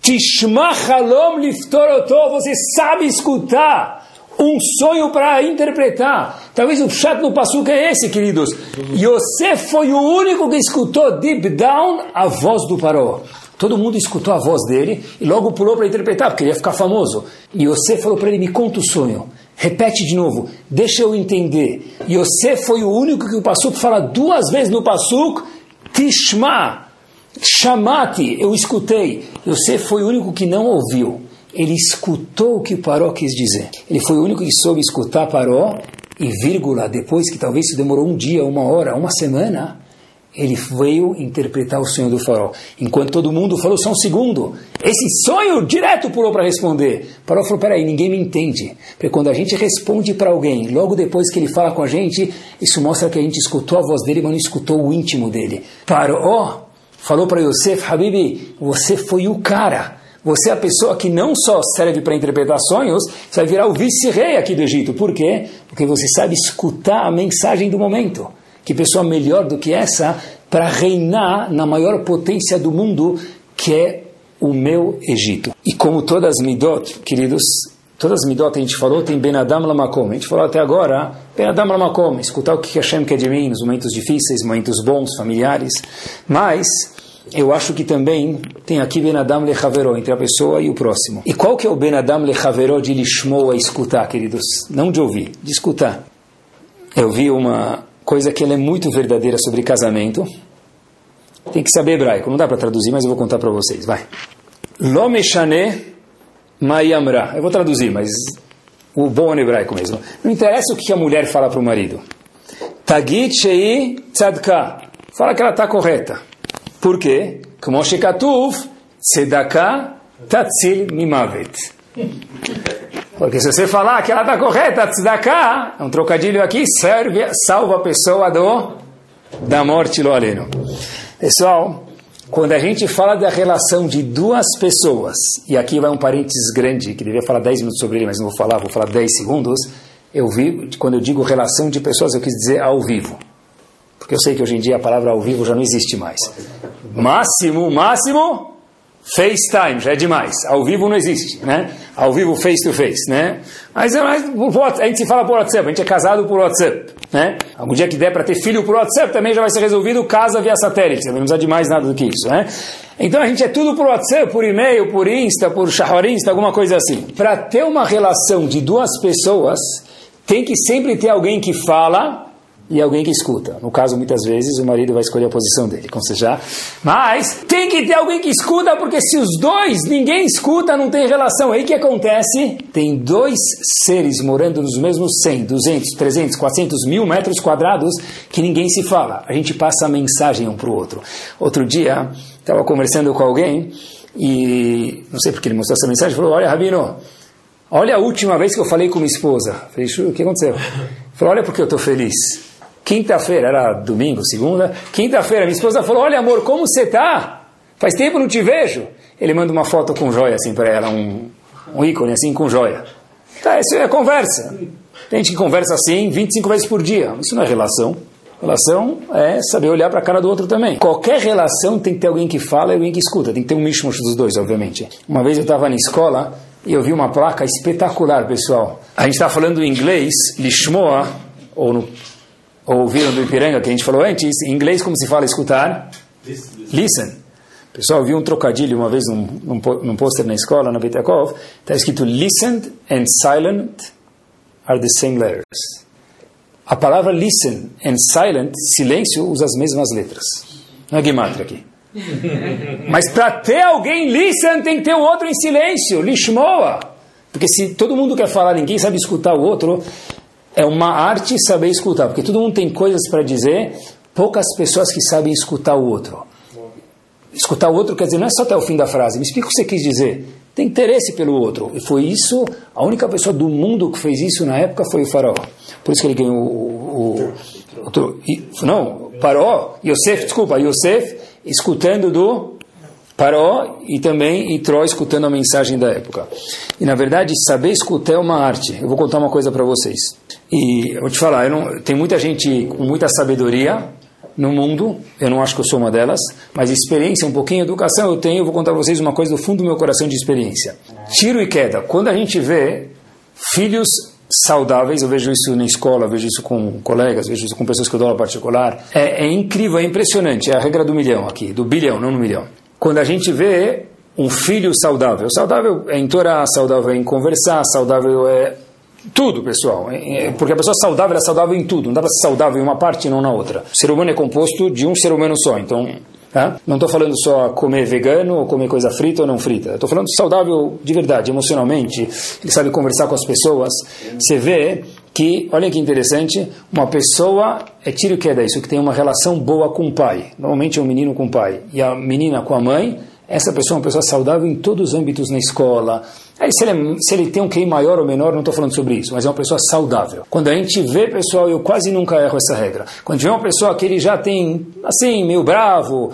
Tishma 0.00 0.70
halom 0.70 1.38
liftorotó, 1.38 2.30
você 2.30 2.52
sabe 2.76 3.06
escutar 3.06 4.06
um 4.38 4.58
sonho 4.78 5.10
para 5.10 5.42
interpretar. 5.42 6.50
Talvez 6.54 6.80
o 6.80 6.88
chato 6.88 7.22
no 7.22 7.32
passuca 7.32 7.72
é 7.72 7.90
esse, 7.90 8.08
queridos. 8.08 8.50
Yosef 8.94 9.70
foi 9.70 9.92
o 9.92 10.00
único 10.00 10.48
que 10.48 10.56
escutou 10.56 11.18
deep 11.18 11.48
down 11.50 12.00
a 12.14 12.26
voz 12.26 12.66
do 12.68 12.78
Paró. 12.78 13.22
Todo 13.58 13.78
mundo 13.78 13.96
escutou 13.96 14.34
a 14.34 14.38
voz 14.38 14.62
dele 14.68 15.02
e 15.18 15.24
logo 15.24 15.52
pulou 15.52 15.76
para 15.76 15.86
interpretar, 15.86 16.30
porque 16.30 16.44
ele 16.44 16.50
ia 16.50 16.56
ficar 16.56 16.72
famoso. 16.72 17.24
E 17.54 17.64
Yosef 17.64 18.02
falou 18.02 18.18
para 18.18 18.28
ele: 18.28 18.38
Me 18.38 18.48
conta 18.48 18.80
o 18.80 18.86
sonho. 18.86 19.28
Repete 19.58 20.04
de 20.04 20.14
novo, 20.14 20.50
deixa 20.68 21.02
eu 21.02 21.14
entender. 21.14 21.96
Yosef 22.06 22.66
foi 22.66 22.82
o 22.82 22.90
único 22.90 23.26
que 23.26 23.36
o 23.36 23.40
Passuco 23.40 23.78
fala 23.78 24.00
duas 24.00 24.50
vezes 24.50 24.68
no 24.70 24.84
Passuco, 24.84 25.42
Tishma. 25.96 26.88
Chamate, 27.40 28.36
eu 28.38 28.54
escutei. 28.54 29.24
Você 29.46 29.78
foi 29.78 30.02
o 30.02 30.08
único 30.08 30.30
que 30.30 30.44
não 30.44 30.66
ouviu. 30.66 31.22
Ele 31.54 31.72
escutou 31.72 32.56
o 32.56 32.60
que 32.60 32.76
Paró 32.76 33.12
quis 33.12 33.32
dizer. 33.32 33.70
Ele 33.88 34.00
foi 34.00 34.16
o 34.18 34.22
único 34.22 34.44
que 34.44 34.52
soube 34.62 34.80
escutar 34.80 35.26
Paró 35.26 35.78
e 36.20 36.28
vírgula, 36.42 36.86
depois 36.86 37.30
que 37.30 37.38
talvez 37.38 37.66
isso 37.66 37.76
demorou 37.78 38.06
um 38.06 38.14
dia, 38.14 38.44
uma 38.44 38.62
hora, 38.62 38.94
uma 38.94 39.10
semana, 39.10 39.80
ele 40.36 40.54
veio 40.54 41.14
interpretar 41.16 41.80
o 41.80 41.86
sonho 41.86 42.10
do 42.10 42.18
farol. 42.18 42.52
Enquanto 42.80 43.10
todo 43.10 43.32
mundo 43.32 43.56
falou 43.56 43.78
só 43.78 43.90
um 43.90 43.94
segundo, 43.94 44.54
esse 44.84 45.24
sonho 45.24 45.64
direto 45.66 46.10
pulou 46.10 46.30
para 46.30 46.44
responder. 46.44 47.06
Paró 47.24 47.42
falou: 47.42 47.58
peraí, 47.58 47.84
ninguém 47.84 48.10
me 48.10 48.20
entende. 48.20 48.76
Porque 48.92 49.08
quando 49.08 49.30
a 49.30 49.32
gente 49.32 49.56
responde 49.56 50.12
para 50.12 50.30
alguém, 50.30 50.68
logo 50.68 50.94
depois 50.94 51.32
que 51.32 51.38
ele 51.38 51.48
fala 51.48 51.72
com 51.72 51.82
a 51.82 51.86
gente, 51.86 52.32
isso 52.60 52.80
mostra 52.80 53.08
que 53.08 53.18
a 53.18 53.22
gente 53.22 53.38
escutou 53.38 53.78
a 53.78 53.82
voz 53.82 54.02
dele, 54.02 54.20
mas 54.20 54.32
não 54.32 54.38
escutou 54.38 54.86
o 54.86 54.92
íntimo 54.92 55.30
dele. 55.30 55.62
Paró 55.86 56.66
falou 56.98 57.26
para 57.26 57.40
Yosef, 57.40 57.82
Habibi, 57.90 58.54
você 58.60 58.96
foi 58.96 59.28
o 59.28 59.36
cara. 59.36 59.96
Você 60.22 60.50
é 60.50 60.52
a 60.52 60.56
pessoa 60.56 60.96
que 60.96 61.08
não 61.08 61.34
só 61.36 61.60
serve 61.76 62.00
para 62.00 62.16
interpretar 62.16 62.58
sonhos, 62.58 63.04
você 63.30 63.40
vai 63.40 63.46
virar 63.46 63.68
o 63.68 63.72
vice-rei 63.72 64.36
aqui 64.36 64.56
do 64.56 64.62
Egito. 64.62 64.92
Por 64.92 65.14
quê? 65.14 65.46
Porque 65.68 65.86
você 65.86 66.08
sabe 66.08 66.34
escutar 66.34 67.06
a 67.06 67.12
mensagem 67.12 67.70
do 67.70 67.78
momento. 67.78 68.26
Que 68.66 68.74
pessoa 68.74 69.04
melhor 69.04 69.46
do 69.46 69.58
que 69.58 69.72
essa 69.72 70.20
para 70.50 70.68
reinar 70.68 71.52
na 71.52 71.64
maior 71.64 72.02
potência 72.02 72.58
do 72.58 72.72
mundo, 72.72 73.16
que 73.56 73.72
é 73.72 74.02
o 74.40 74.52
meu 74.52 74.98
Egito. 75.08 75.52
E 75.64 75.72
como 75.72 76.02
todas 76.02 76.30
as 76.30 76.44
midot, 76.44 76.98
queridos, 77.04 77.42
todas 77.96 78.24
as 78.24 78.28
midot 78.28 78.58
a 78.58 78.60
gente 78.60 78.76
falou, 78.76 79.04
tem 79.04 79.20
Ben 79.20 79.36
Adam 79.36 79.60
Lamakom. 79.60 80.10
A 80.10 80.14
gente 80.14 80.26
falou 80.26 80.44
até 80.44 80.58
agora, 80.58 81.12
Ben 81.36 81.46
Adam 81.46 81.64
Lamakom, 81.64 82.18
escutar 82.18 82.54
o 82.54 82.58
que 82.58 82.76
Hashem 82.76 83.04
quer 83.04 83.16
de 83.16 83.28
mim 83.28 83.48
nos 83.48 83.60
momentos 83.60 83.92
difíceis, 83.92 84.42
momentos 84.44 84.82
bons, 84.84 85.10
familiares. 85.16 85.72
Mas 86.26 86.66
eu 87.32 87.54
acho 87.54 87.72
que 87.72 87.84
também 87.84 88.40
tem 88.66 88.80
aqui 88.80 89.00
Ben 89.00 89.16
Adam 89.16 89.44
Lechaveró, 89.44 89.96
entre 89.96 90.12
a 90.12 90.16
pessoa 90.16 90.60
e 90.60 90.68
o 90.68 90.74
próximo. 90.74 91.22
E 91.24 91.32
qual 91.32 91.56
que 91.56 91.68
é 91.68 91.70
o 91.70 91.76
Ben 91.76 91.94
Adam 91.94 92.24
Lechaveró 92.24 92.80
de 92.80 92.92
Lishmo 92.92 93.52
a 93.52 93.56
escutar, 93.56 94.08
queridos? 94.08 94.42
Não 94.68 94.90
de 94.90 95.00
ouvir, 95.00 95.30
de 95.40 95.52
escutar. 95.52 96.04
Eu 96.96 97.12
vi 97.12 97.30
uma 97.30 97.85
coisa 98.06 98.32
que 98.32 98.44
ela 98.44 98.54
é 98.54 98.56
muito 98.56 98.88
verdadeira 98.90 99.36
sobre 99.36 99.62
casamento. 99.64 100.24
Tem 101.52 101.62
que 101.62 101.70
saber 101.70 101.94
hebraico, 101.94 102.30
não 102.30 102.36
dá 102.36 102.46
para 102.46 102.56
traduzir, 102.56 102.92
mas 102.92 103.04
eu 103.04 103.10
vou 103.10 103.18
contar 103.18 103.38
para 103.38 103.50
vocês, 103.50 103.84
vai. 103.84 104.06
Lo 104.80 105.08
meshane 105.08 105.94
mayamra. 106.60 107.32
Eu 107.34 107.42
vou 107.42 107.50
traduzir, 107.50 107.90
mas 107.90 108.08
o 108.94 109.10
bom 109.10 109.34
é 109.34 109.40
hebraico 109.40 109.74
mesmo. 109.74 110.00
Não 110.22 110.30
interessa 110.30 110.72
o 110.72 110.76
que 110.76 110.92
a 110.92 110.96
mulher 110.96 111.26
fala 111.26 111.50
para 111.50 111.58
o 111.58 111.62
marido. 111.62 112.00
Tagit 112.84 114.02
tzadka. 114.12 114.82
Fala 115.16 115.34
que 115.34 115.42
ela 115.42 115.50
está 115.50 115.66
correta. 115.66 116.20
Por 116.80 116.98
quê? 116.98 117.40
Como 117.60 117.82
shekatuv, 117.82 118.54
tzedakah 119.00 119.96
tatzil 120.28 120.86
mimavet. 120.92 121.56
Porque 123.18 123.40
se 123.40 123.50
você 123.50 123.66
falar 123.66 124.02
que 124.02 124.12
ela 124.12 124.20
está 124.20 124.36
correta, 124.36 124.86
tzedakah, 124.86 125.76
é 125.80 125.82
um 125.82 125.88
trocadilho 125.88 126.42
aqui, 126.42 126.64
serve, 126.80 127.26
salva 127.46 127.76
a 127.76 127.80
pessoa 127.80 128.30
do, 128.30 128.72
da 129.48 129.64
morte, 129.64 130.02
lo 130.02 130.12
aleno. 130.12 130.46
Pessoal, 131.18 131.86
quando 132.30 132.52
a 132.52 132.58
gente 132.58 132.86
fala 132.86 133.14
da 133.14 133.30
relação 133.30 133.86
de 133.86 134.02
duas 134.02 134.44
pessoas, 134.60 135.16
e 135.48 135.56
aqui 135.56 135.80
vai 135.80 135.90
um 135.90 135.96
parênteses 135.96 136.52
grande, 136.54 136.94
que 136.94 137.02
devia 137.02 137.22
falar 137.22 137.40
10 137.40 137.60
minutos 137.60 137.78
sobre 137.80 137.98
ele, 137.98 138.06
mas 138.06 138.18
não 138.18 138.26
vou 138.26 138.36
falar, 138.36 138.58
vou 138.58 138.68
falar 138.68 138.86
10 138.86 139.10
segundos, 139.16 139.60
eu 140.12 140.28
vi, 140.28 140.68
quando 140.78 140.94
eu 140.94 141.00
digo 141.00 141.22
relação 141.22 141.70
de 141.70 141.80
pessoas, 141.80 142.12
eu 142.14 142.20
quis 142.20 142.34
dizer 142.34 142.60
ao 142.60 142.82
vivo. 142.82 143.18
Porque 143.98 144.14
eu 144.14 144.20
sei 144.20 144.34
que 144.34 144.42
hoje 144.42 144.56
em 144.56 144.60
dia 144.60 144.76
a 144.76 144.78
palavra 144.78 145.10
ao 145.10 145.20
vivo 145.22 145.42
já 145.42 145.54
não 145.54 145.62
existe 145.62 145.96
mais. 145.96 146.18
Máximo, 146.94 147.70
máximo, 147.70 148.55
FaceTime, 149.14 149.78
já 149.78 149.92
é 149.92 149.96
demais. 149.96 150.34
Ao 150.48 150.64
vivo 150.64 150.88
não 150.88 150.96
existe, 150.96 151.44
né? 151.44 151.70
Ao 151.94 152.12
vivo, 152.12 152.34
face 152.34 152.68
to 152.68 152.72
face, 152.72 153.08
né? 153.08 153.40
Mas, 153.72 153.94
mas 153.94 154.24
a 154.80 154.86
gente 154.86 154.98
se 154.98 155.06
fala 155.06 155.24
por 155.24 155.36
WhatsApp, 155.36 155.64
a 155.64 155.68
gente 155.68 155.80
é 155.80 155.84
casado 155.84 156.26
por 156.26 156.40
WhatsApp, 156.40 156.86
né? 157.12 157.38
Algum 157.56 157.72
dia 157.72 157.86
que 157.86 157.96
der 157.96 158.12
para 158.12 158.24
ter 158.24 158.34
filho 158.34 158.64
por 158.64 158.74
WhatsApp 158.74 159.12
também 159.12 159.32
já 159.32 159.40
vai 159.40 159.50
ser 159.50 159.60
resolvido 159.60 160.02
casa 160.04 160.40
via 160.40 160.56
satélite, 160.56 161.06
não 161.06 161.18
precisa 161.18 161.38
de 161.38 161.46
mais 161.46 161.68
nada 161.68 161.86
do 161.86 161.94
que 161.94 162.04
isso, 162.04 162.28
né? 162.28 162.48
Então 162.98 163.22
a 163.22 163.26
gente 163.26 163.44
é 163.44 163.48
tudo 163.48 163.76
por 163.76 163.86
WhatsApp, 163.86 164.32
por 164.32 164.42
e-mail, 164.42 164.90
por 164.90 165.06
Insta, 165.06 165.50
por 165.50 165.68
Insta, 166.04 166.30
alguma 166.30 166.52
coisa 166.52 166.76
assim. 166.76 167.02
Para 167.16 167.36
ter 167.36 167.62
uma 167.64 167.84
relação 167.84 168.46
de 168.46 168.60
duas 168.60 168.90
pessoas, 169.00 169.58
tem 170.26 170.44
que 170.44 170.56
sempre 170.56 170.96
ter 170.96 171.10
alguém 171.10 171.40
que 171.40 171.52
fala 171.52 172.25
e 172.68 172.82
alguém 172.82 173.04
que 173.04 173.10
escuta. 173.10 173.58
No 173.62 173.70
caso, 173.70 173.96
muitas 173.96 174.22
vezes, 174.24 174.58
o 174.58 174.64
marido 174.64 174.92
vai 174.92 175.02
escolher 175.02 175.26
a 175.26 175.28
posição 175.28 175.68
dele, 175.68 175.88
como 175.88 176.02
você 176.02 176.14
já. 176.14 176.40
Mas 176.82 177.44
tem 177.46 177.68
que 177.68 177.86
ter 177.86 177.94
alguém 177.94 178.20
que 178.20 178.28
escuta, 178.28 178.76
porque 178.76 179.00
se 179.00 179.18
os 179.18 179.28
dois, 179.40 179.84
ninguém 179.84 180.26
escuta, 180.26 180.76
não 180.76 180.90
tem 180.90 181.06
relação. 181.06 181.52
Aí 181.52 181.62
o 181.62 181.66
que 181.66 181.74
acontece? 181.74 182.58
Tem 182.72 182.96
dois 182.96 183.38
seres 183.84 184.20
morando 184.20 184.60
nos 184.62 184.76
mesmos 184.78 185.20
100, 185.22 185.44
200, 185.44 185.90
300, 185.96 186.36
400 186.36 186.86
mil 186.86 187.06
metros 187.06 187.38
quadrados 187.38 187.94
que 188.30 188.42
ninguém 188.42 188.68
se 188.68 188.82
fala. 188.82 189.24
A 189.28 189.32
gente 189.32 189.54
passa 189.54 189.86
a 189.86 189.88
mensagem 189.88 190.48
um 190.48 190.56
para 190.56 190.68
o 190.68 190.74
outro. 190.74 191.00
Outro 191.38 191.64
dia, 191.64 192.10
estava 192.40 192.64
conversando 192.64 193.14
com 193.14 193.22
alguém 193.22 193.72
e 194.18 195.04
não 195.12 195.20
sei 195.20 195.30
porque 195.30 195.48
ele 195.48 195.56
mostrou 195.56 195.74
essa 195.74 195.86
mensagem, 195.86 196.16
falou: 196.16 196.32
Olha, 196.32 196.48
Rabino, 196.48 196.96
olha 197.70 197.96
a 197.96 197.98
última 197.98 198.38
vez 198.38 198.54
que 198.54 198.60
eu 198.60 198.64
falei 198.64 198.88
com 198.88 198.98
minha 198.98 199.06
esposa. 199.06 199.54
falei: 199.70 199.88
O 200.08 200.12
que 200.12 200.22
aconteceu? 200.22 200.54
Ele 200.54 200.58
falou: 201.14 201.34
Olha 201.34 201.42
porque 201.42 201.60
eu 201.60 201.64
estou 201.64 201.78
feliz. 201.78 202.14
Quinta-feira, 202.86 203.48
era 203.48 203.72
domingo, 203.72 204.24
segunda. 204.24 204.72
Quinta-feira, 204.92 205.44
minha 205.44 205.56
esposa 205.56 205.82
falou: 205.82 206.04
Olha, 206.04 206.20
amor, 206.20 206.44
como 206.44 206.64
você 206.68 206.82
está? 206.82 207.42
Faz 207.78 207.94
tempo 207.94 208.16
não 208.16 208.28
te 208.28 208.40
vejo. 208.40 208.86
Ele 209.20 209.34
manda 209.34 209.52
uma 209.52 209.64
foto 209.64 209.92
com 209.92 210.12
joia 210.12 210.36
assim 210.36 210.54
para 210.54 210.68
ela, 210.68 210.88
um, 210.88 211.28
um 211.74 211.84
ícone 211.84 212.12
assim 212.12 212.32
com 212.32 212.48
joia. 212.48 212.84
Tá, 213.42 213.58
isso 213.58 213.74
é 213.74 213.88
conversa. 213.88 214.56
Tem 215.10 215.18
gente 215.18 215.32
que 215.32 215.36
conversa 215.36 215.74
assim 215.74 216.10
25 216.10 216.48
vezes 216.48 216.66
por 216.68 216.80
dia. 216.80 217.12
Isso 217.20 217.34
não 217.34 217.42
é 217.42 217.46
relação. 217.46 217.96
Relação 218.40 218.98
é 219.12 219.40
saber 219.50 219.68
olhar 219.68 219.90
para 219.90 219.98
a 219.98 220.02
cara 220.02 220.20
do 220.20 220.28
outro 220.28 220.46
também. 220.46 220.76
Qualquer 220.76 221.18
relação 221.18 221.80
tem 221.80 221.94
que 221.94 222.00
ter 222.00 222.06
alguém 222.06 222.28
que 222.28 222.38
fala 222.38 222.70
e 222.70 222.74
alguém 222.74 222.92
que 222.92 223.00
escuta. 223.00 223.32
Tem 223.32 223.42
que 223.42 223.48
ter 223.48 223.56
um 223.56 223.62
mishmash 223.62 223.98
dos 223.98 224.14
dois, 224.14 224.36
obviamente. 224.36 224.88
Uma 225.08 225.24
vez 225.24 225.36
eu 225.38 225.42
estava 225.42 225.68
na 225.68 225.74
escola 225.74 226.38
e 226.64 226.72
eu 226.72 226.82
vi 226.84 226.92
uma 226.92 227.08
placa 227.08 227.44
espetacular, 227.44 228.28
pessoal. 228.28 228.80
A 228.96 229.02
gente 229.02 229.14
está 229.14 229.28
falando 229.28 229.60
em 229.64 229.68
inglês, 229.68 230.12
lishmoa, 230.38 231.08
ou, 231.56 231.72
no, 231.72 231.88
ouviram 232.66 233.14
do 233.14 233.22
Ipiranga, 233.22 233.60
que 233.60 233.68
a 233.68 233.72
gente 233.72 233.84
falou 233.84 234.02
antes, 234.02 234.42
em 234.42 234.52
inglês 234.52 234.82
como 234.82 234.96
se 234.96 235.06
fala 235.06 235.24
escutar? 235.24 235.90
Listen. 236.72 237.12
Pessoal, 237.72 238.00
eu 238.00 238.06
vi 238.06 238.14
um 238.14 238.22
trocadilho 238.22 238.76
uma 238.78 238.88
vez 238.88 239.04
num, 239.06 239.26
num, 239.42 239.60
num 239.82 239.96
pôster 239.96 240.26
na 240.26 240.34
escola, 240.34 240.72
na 240.72 240.78
Betakov, 240.78 241.34
está 241.60 241.74
escrito 241.74 242.04
listened 242.04 242.72
and 242.90 243.04
silent 243.20 243.92
are 244.66 244.80
the 244.80 244.88
same 244.98 245.18
letters. 245.18 245.84
A 246.66 246.74
palavra 246.74 247.12
listen 247.12 247.70
and 247.84 247.96
silent, 247.98 248.52
silêncio, 248.76 249.28
usa 249.28 249.44
as 249.44 249.52
mesmas 249.56 249.88
letras. 249.94 250.24
Não 250.90 250.98
é 250.98 251.04
gematria 251.04 251.44
aqui. 251.44 251.64
Mas 252.88 253.10
para 253.12 253.30
ter 253.40 253.62
alguém 253.62 254.10
listen, 254.10 254.62
tem 254.62 254.78
que 254.78 254.84
ter 254.84 254.94
um 254.94 255.02
outro 255.02 255.28
em 255.28 255.34
silêncio, 255.34 256.00
lishmoa. 256.00 256.80
Porque 257.30 257.46
se 257.46 257.74
todo 257.74 257.94
mundo 257.94 258.16
quer 258.16 258.28
falar, 258.28 258.54
ninguém 258.54 258.78
sabe 258.78 258.96
escutar 258.96 259.34
o 259.34 259.42
outro, 259.42 259.84
é 260.56 260.64
uma 260.64 260.88
arte 260.88 261.36
saber 261.46 261.68
escutar. 261.68 262.06
Porque 262.06 262.22
todo 262.22 262.40
mundo 262.40 262.54
tem 262.54 262.70
coisas 262.70 263.02
para 263.10 263.22
dizer, 263.22 263.78
poucas 264.14 264.46
pessoas 264.56 264.90
que 264.90 265.02
sabem 265.02 265.32
escutar 265.32 265.76
o 265.76 265.86
outro. 265.86 266.24
Escutar 267.32 267.68
o 267.68 267.74
outro 267.74 267.94
quer 267.94 268.04
dizer, 268.04 268.16
não 268.16 268.26
é 268.26 268.30
só 268.30 268.42
até 268.42 268.56
o 268.56 268.62
fim 268.62 268.76
da 268.76 268.86
frase, 268.86 269.18
me 269.18 269.24
explica 269.24 269.46
o 269.46 269.50
que 269.50 269.56
você 269.56 269.64
quis 269.66 269.82
dizer. 269.82 270.26
Tem 270.54 270.66
interesse 270.66 271.12
pelo 271.12 271.34
outro. 271.34 271.70
E 271.74 271.80
foi 271.80 272.04
isso, 272.04 272.46
a 272.74 272.82
única 272.82 273.06
pessoa 273.06 273.34
do 273.34 273.46
mundo 273.46 273.90
que 273.90 273.98
fez 273.98 274.18
isso 274.22 274.46
na 274.46 274.56
época 274.56 274.84
foi 274.90 275.02
o 275.02 275.06
faraó. 275.06 275.34
Por 275.84 275.92
isso 275.92 276.00
que 276.00 276.06
ele 276.06 276.14
ganhou 276.14 276.34
o. 276.34 277.34
o, 277.84 277.92
o 277.94 278.66
não, 278.66 279.10
Paró, 279.20 279.76
Yosef, 279.84 280.24
desculpa, 280.24 280.58
Yosef 280.58 281.16
escutando 281.44 282.10
do 282.10 282.54
Paró 283.16 283.78
e 283.86 284.00
também 284.00 284.54
Itró 284.54 284.84
escutando 284.84 285.26
a 285.26 285.30
mensagem 285.30 285.78
da 285.78 285.90
época. 285.90 286.26
E 286.80 286.84
na 286.84 286.94
verdade, 286.94 287.32
saber 287.46 287.70
escutar 287.70 288.14
é 288.14 288.18
uma 288.18 288.36
arte. 288.36 288.78
Eu 288.80 288.88
vou 288.88 288.96
contar 288.96 289.18
uma 289.18 289.30
coisa 289.30 289.52
para 289.52 289.64
vocês. 289.64 290.16
E 290.50 290.98
vou 291.00 291.10
te 291.10 291.18
falar, 291.18 291.50
não, 291.50 291.80
tem 291.80 291.96
muita 291.96 292.18
gente 292.18 292.66
com 292.66 292.84
muita 292.84 293.08
sabedoria 293.08 293.96
no 294.36 294.52
mundo, 294.52 294.98
eu 295.18 295.30
não 295.30 295.42
acho 295.42 295.54
que 295.54 295.60
eu 295.62 295.64
sou 295.64 295.78
uma 295.78 295.90
delas, 295.90 296.20
mas 296.52 296.70
experiência, 296.70 297.26
um 297.26 297.32
pouquinho 297.32 297.64
de 297.64 297.70
educação 297.70 298.10
eu 298.10 298.18
tenho, 298.18 298.40
eu 298.40 298.44
vou 298.44 298.52
contar 298.52 298.72
para 298.72 298.82
vocês 298.82 299.00
uma 299.00 299.12
coisa 299.12 299.34
do 299.34 299.38
fundo 299.38 299.58
do 299.58 299.64
meu 299.64 299.76
coração 299.76 300.06
de 300.06 300.14
experiência. 300.14 300.76
Tiro 301.10 301.40
e 301.40 301.46
queda. 301.46 301.80
Quando 301.80 302.08
a 302.08 302.14
gente 302.14 302.38
vê 302.38 302.88
filhos 303.54 303.88
saudáveis, 304.44 305.02
eu 305.02 305.08
vejo 305.08 305.30
isso 305.30 305.56
na 305.56 305.64
escola, 305.64 306.06
vejo 306.06 306.26
isso 306.26 306.42
com 306.42 306.80
colegas, 306.82 307.28
vejo 307.28 307.46
isso 307.46 307.56
com 307.56 307.64
pessoas 307.64 307.88
que 307.88 307.94
eu 307.94 307.98
dou 307.98 308.08
aula 308.08 308.18
particular. 308.18 308.84
É, 308.92 309.24
é 309.24 309.32
incrível, 309.32 309.78
é 309.78 309.84
impressionante. 309.84 310.50
É 310.50 310.56
a 310.56 310.60
regra 310.60 310.84
do 310.84 310.94
milhão 310.94 311.26
aqui, 311.26 311.52
do 311.52 311.64
bilhão, 311.64 311.98
não 312.00 312.10
no 312.10 312.18
milhão. 312.18 312.44
Quando 312.78 312.98
a 312.98 313.04
gente 313.04 313.32
vê 313.32 313.84
um 314.18 314.28
filho 314.28 314.72
saudável, 314.74 315.28
saudável 315.30 315.84
é 315.88 315.98
em 315.98 316.06
Torá, 316.06 316.44
saudável 316.46 316.90
é 316.90 316.96
em 316.96 317.04
conversar, 317.04 317.62
saudável 317.64 318.28
é 318.28 318.54
tudo, 319.14 319.42
pessoal. 319.42 319.90
É, 319.90 320.26
é, 320.26 320.30
porque 320.32 320.52
a 320.52 320.56
pessoa 320.56 320.74
saudável 320.74 321.16
é 321.16 321.20
saudável 321.20 321.54
em 321.54 321.64
tudo. 321.64 321.86
Não 321.86 321.94
dá 321.94 322.00
para 322.00 322.10
ser 322.10 322.28
saudável 322.28 322.58
em 322.58 322.62
uma 322.62 322.76
parte 322.76 323.08
e 323.08 323.10
não 323.10 323.20
na 323.20 323.32
outra. 323.32 323.64
O 323.72 323.76
ser 323.76 323.90
humano 323.90 324.10
é 324.10 324.14
composto 324.14 324.70
de 324.70 324.86
um 324.86 324.94
ser 324.94 325.12
humano 325.12 325.34
só. 325.36 325.58
Então, 325.58 325.88
Tá? 326.36 326.60
Não 326.66 326.76
estou 326.76 326.86
falando 326.86 327.14
só 327.18 327.48
comer 327.48 327.86
vegano 327.86 328.40
ou 328.40 328.46
comer 328.46 328.68
coisa 328.68 328.90
frita 328.90 329.22
ou 329.22 329.26
não 329.26 329.38
frita. 329.38 329.70
Estou 329.70 329.88
falando 329.88 330.04
saudável 330.14 330.78
de 330.84 330.92
verdade, 330.92 331.30
emocionalmente. 331.30 332.02
Ele 332.02 332.52
sabe 332.52 332.68
conversar 332.68 333.06
com 333.06 333.14
as 333.14 333.24
pessoas. 333.24 333.72
Você 334.20 334.36
vê 334.36 334.84
que, 335.14 335.48
olha 335.50 335.70
que 335.70 335.78
interessante, 335.78 336.46
uma 336.70 336.88
pessoa 336.88 337.60
é 337.82 337.90
tiro 337.90 338.18
que 338.18 338.28
é 338.28 338.44
isso, 338.44 338.60
que 338.60 338.68
tem 338.68 338.78
uma 338.78 338.92
relação 338.92 339.38
boa 339.38 339.72
com 339.72 339.86
o 339.86 339.92
pai. 339.92 340.32
Normalmente 340.38 340.78
é 340.78 340.82
um 340.82 340.84
menino 340.84 341.14
com 341.14 341.24
o 341.24 341.30
pai 341.30 341.62
e 341.72 341.80
a 341.80 341.94
menina 341.94 342.42
com 342.42 342.54
a 342.54 342.60
mãe. 342.60 342.98
Essa 343.28 343.52
pessoa 343.52 343.76
é 343.76 343.78
uma 343.78 343.84
pessoa 343.84 344.02
saudável 344.02 344.46
em 344.46 344.54
todos 344.54 344.90
os 344.90 344.94
âmbitos 344.94 345.30
na 345.30 345.38
escola. 345.38 346.02
Aí, 346.38 346.48
se, 346.52 346.64
ele, 346.64 346.92
é, 346.92 346.96
se 347.00 347.14
ele 347.14 347.30
tem 347.30 347.42
um 347.42 347.48
QI 347.48 347.66
maior 347.66 347.98
ou 347.98 348.06
menor, 348.06 348.32
não 348.32 348.40
estou 348.40 348.54
falando 348.54 348.74
sobre 348.74 348.94
isso, 348.94 349.12
mas 349.12 349.24
é 349.24 349.28
uma 349.28 349.34
pessoa 349.34 349.58
saudável. 349.70 350.22
Quando 350.30 350.48
a 350.48 350.54
gente 350.54 350.80
vê, 350.82 351.08
pessoal, 351.08 351.48
eu 351.48 351.60
quase 351.60 351.90
nunca 351.90 352.16
erro 352.16 352.36
essa 352.36 352.54
regra. 352.54 352.84
Quando 353.04 353.20
vê 353.20 353.28
uma 353.28 353.40
pessoa 353.40 353.74
que 353.74 353.84
ele 353.84 353.98
já 353.98 354.16
tem, 354.16 354.66
assim, 354.84 355.24
meio 355.24 355.42
bravo, 355.42 356.12